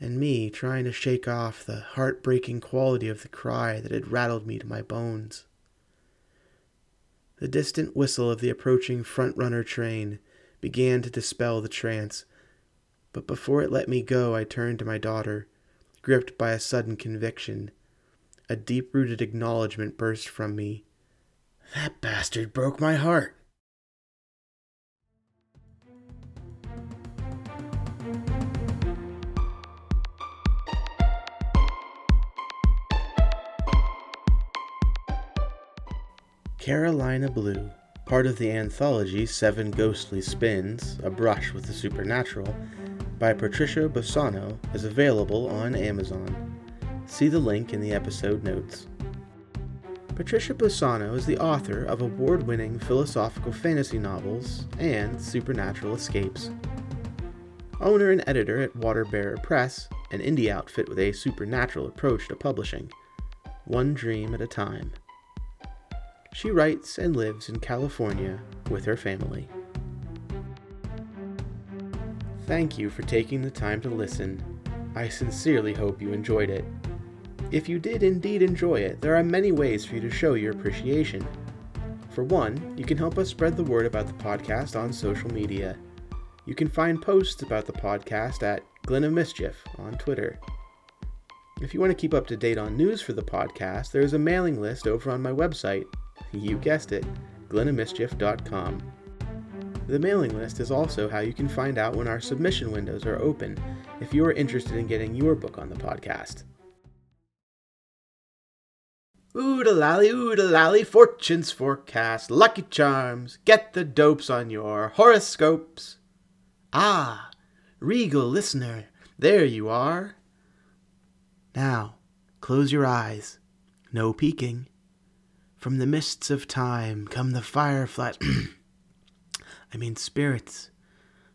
and 0.00 0.18
me 0.18 0.48
trying 0.48 0.84
to 0.84 0.92
shake 0.92 1.28
off 1.28 1.62
the 1.62 1.80
heartbreaking 1.80 2.62
quality 2.62 3.06
of 3.10 3.20
the 3.20 3.28
cry 3.28 3.80
that 3.80 3.92
had 3.92 4.10
rattled 4.10 4.46
me 4.46 4.58
to 4.58 4.66
my 4.66 4.80
bones. 4.80 5.44
The 7.36 7.48
distant 7.48 7.94
whistle 7.94 8.30
of 8.30 8.40
the 8.40 8.48
approaching 8.48 9.04
front 9.04 9.36
runner 9.36 9.62
train 9.62 10.20
began 10.62 11.02
to 11.02 11.10
dispel 11.10 11.60
the 11.60 11.68
trance. 11.68 12.24
But 13.12 13.26
before 13.26 13.60
it 13.60 13.70
let 13.70 13.90
me 13.90 14.00
go, 14.00 14.34
I 14.34 14.44
turned 14.44 14.78
to 14.78 14.86
my 14.86 14.96
daughter, 14.96 15.48
gripped 16.02 16.38
by 16.38 16.52
a 16.52 16.60
sudden 16.60 16.96
conviction. 16.96 17.70
A 18.48 18.56
deep 18.56 18.94
rooted 18.94 19.20
acknowledgement 19.20 19.98
burst 19.98 20.28
from 20.28 20.56
me. 20.56 20.84
That 21.74 22.00
bastard 22.00 22.52
broke 22.52 22.80
my 22.80 22.94
heart. 22.94 23.34
Carolina 36.58 37.30
Blue 37.30 37.70
part 38.08 38.26
of 38.26 38.38
the 38.38 38.50
anthology 38.50 39.26
Seven 39.26 39.70
Ghostly 39.70 40.22
Spins 40.22 40.98
A 41.02 41.10
Brush 41.10 41.52
with 41.52 41.66
the 41.66 41.74
Supernatural 41.74 42.56
by 43.18 43.32
Patricia 43.32 43.88
Bossano 43.88 44.56
is 44.74 44.84
available 44.84 45.48
on 45.48 45.74
Amazon. 45.74 46.54
See 47.06 47.28
the 47.28 47.38
link 47.38 47.72
in 47.72 47.80
the 47.80 47.92
episode 47.92 48.44
notes. 48.44 48.86
Patricia 50.14 50.54
Bossano 50.54 51.14
is 51.14 51.26
the 51.26 51.38
author 51.38 51.84
of 51.84 52.00
award 52.00 52.46
winning 52.46 52.78
philosophical 52.78 53.52
fantasy 53.52 53.98
novels 53.98 54.66
and 54.78 55.20
supernatural 55.20 55.94
escapes. 55.94 56.50
Owner 57.80 58.10
and 58.10 58.22
editor 58.26 58.60
at 58.60 58.74
Waterbearer 58.74 59.42
Press, 59.42 59.88
an 60.10 60.20
indie 60.20 60.50
outfit 60.50 60.88
with 60.88 60.98
a 60.98 61.12
supernatural 61.12 61.86
approach 61.86 62.28
to 62.28 62.36
publishing, 62.36 62.90
one 63.64 63.94
dream 63.94 64.34
at 64.34 64.40
a 64.40 64.46
time. 64.46 64.92
She 66.34 66.50
writes 66.50 66.98
and 66.98 67.16
lives 67.16 67.48
in 67.48 67.58
California 67.58 68.40
with 68.70 68.84
her 68.84 68.96
family. 68.96 69.48
Thank 72.48 72.78
you 72.78 72.88
for 72.88 73.02
taking 73.02 73.42
the 73.42 73.50
time 73.50 73.78
to 73.82 73.90
listen. 73.90 74.42
I 74.94 75.06
sincerely 75.06 75.74
hope 75.74 76.00
you 76.00 76.14
enjoyed 76.14 76.48
it. 76.48 76.64
If 77.50 77.68
you 77.68 77.78
did 77.78 78.02
indeed 78.02 78.40
enjoy 78.40 78.76
it, 78.76 79.02
there 79.02 79.14
are 79.16 79.22
many 79.22 79.52
ways 79.52 79.84
for 79.84 79.96
you 79.96 80.00
to 80.00 80.10
show 80.10 80.32
your 80.32 80.52
appreciation. 80.52 81.28
For 82.08 82.24
one, 82.24 82.72
you 82.74 82.86
can 82.86 82.96
help 82.96 83.18
us 83.18 83.28
spread 83.28 83.54
the 83.54 83.64
word 83.64 83.84
about 83.84 84.06
the 84.06 84.14
podcast 84.14 84.80
on 84.80 84.94
social 84.94 85.30
media. 85.30 85.76
You 86.46 86.54
can 86.54 86.68
find 86.68 87.02
posts 87.02 87.42
about 87.42 87.66
the 87.66 87.72
podcast 87.74 88.42
at 88.42 88.62
Glint 88.86 89.04
of 89.04 89.12
Mischief 89.12 89.62
on 89.76 89.92
Twitter. 89.98 90.40
If 91.60 91.74
you 91.74 91.80
want 91.80 91.90
to 91.90 92.00
keep 92.00 92.14
up 92.14 92.26
to 92.28 92.36
date 92.38 92.56
on 92.56 92.78
news 92.78 93.02
for 93.02 93.12
the 93.12 93.20
podcast, 93.20 93.92
there 93.92 94.00
is 94.00 94.14
a 94.14 94.18
mailing 94.18 94.58
list 94.58 94.86
over 94.86 95.10
on 95.10 95.20
my 95.20 95.32
website. 95.32 95.84
You 96.32 96.56
guessed 96.56 96.92
it, 96.92 97.04
glintofmischief.com. 97.50 98.97
The 99.88 99.98
mailing 99.98 100.36
list 100.36 100.60
is 100.60 100.70
also 100.70 101.08
how 101.08 101.20
you 101.20 101.32
can 101.32 101.48
find 101.48 101.78
out 101.78 101.96
when 101.96 102.08
our 102.08 102.20
submission 102.20 102.70
windows 102.70 103.06
are 103.06 103.16
open 103.16 103.58
if 104.00 104.12
you 104.12 104.22
are 104.26 104.32
interested 104.32 104.76
in 104.76 104.86
getting 104.86 105.14
your 105.14 105.34
book 105.34 105.56
on 105.56 105.70
the 105.70 105.76
podcast. 105.76 106.44
Ooda 109.34 109.74
lally, 109.74 110.12
lally, 110.12 110.84
fortunes 110.84 111.50
forecast, 111.50 112.30
lucky 112.30 112.66
charms, 112.68 113.38
get 113.46 113.72
the 113.72 113.84
dopes 113.84 114.28
on 114.28 114.50
your 114.50 114.88
horoscopes. 114.96 115.96
Ah, 116.70 117.30
regal 117.80 118.26
listener, 118.26 118.88
there 119.18 119.46
you 119.46 119.70
are. 119.70 120.16
Now, 121.54 121.94
close 122.42 122.72
your 122.72 122.84
eyes. 122.84 123.38
No 123.90 124.12
peeking. 124.12 124.66
From 125.56 125.78
the 125.78 125.86
mists 125.86 126.30
of 126.30 126.46
time 126.46 127.08
come 127.08 127.30
the 127.30 127.40
fireflies. 127.40 128.18
I 129.72 129.76
mean 129.76 129.96
spirits. 129.96 130.70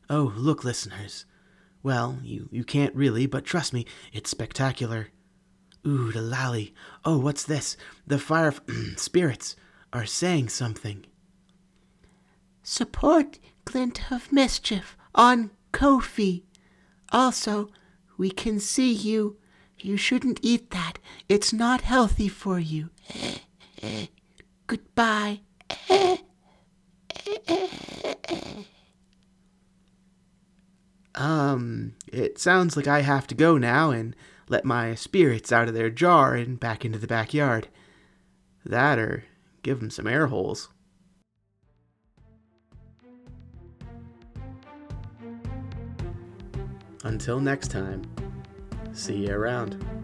Oh, 0.10 0.34
look, 0.36 0.64
listeners. 0.64 1.26
Well, 1.82 2.20
you, 2.24 2.50
you 2.52 2.64
can't 2.64 2.96
really, 2.96 3.26
but 3.26 3.46
trust 3.46 3.74
me, 3.74 3.86
it's 4.12 4.30
spectacular. 4.30 5.10
Ooh, 5.86 6.12
the 6.12 6.22
lally. 6.22 6.74
Oh, 7.04 7.18
what's 7.18 7.44
this? 7.44 7.76
The 8.08 8.18
fire 8.18 8.54
spirits 8.96 9.56
are 9.92 10.06
saying 10.06 10.50
something. 10.50 11.06
Support 12.64 13.40
Glint 13.66 14.12
of 14.12 14.32
Mischief 14.32 14.98
on 15.14 15.52
Ko-fi. 15.74 16.46
Also, 17.12 17.70
we 18.18 18.32
can 18.32 18.60
see 18.60 18.94
you. 18.94 19.38
You 19.78 19.98
shouldn't 19.98 20.40
eat 20.42 20.72
that. 20.72 20.94
It's 21.28 21.52
not 21.52 21.82
healthy 21.82 22.30
for 22.30 22.60
you. 22.60 22.90
Goodbye. 24.68 25.42
Um, 31.54 31.94
it 32.12 32.40
sounds 32.40 32.76
like 32.76 32.88
I 32.88 33.02
have 33.02 33.28
to 33.28 33.36
go 33.36 33.58
now 33.58 33.92
and 33.92 34.16
let 34.50 34.66
my 34.66 34.96
spirits 34.96 35.52
out 35.52 35.68
of 35.68 35.74
their 35.74 35.90
jar 35.90 36.34
and 36.34 36.60
back 36.60 36.84
into 36.84 36.98
the 36.98 37.08
backyard. 37.08 37.68
That 38.66 38.98
or 38.98 39.26
give 39.62 39.80
them 39.80 39.92
some 39.92 40.08
air 40.08 40.28
holes. 40.28 40.70
Until 47.04 47.40
next 47.40 47.70
time, 47.70 48.02
see 48.94 49.28
you 49.28 49.34
around. 49.34 50.03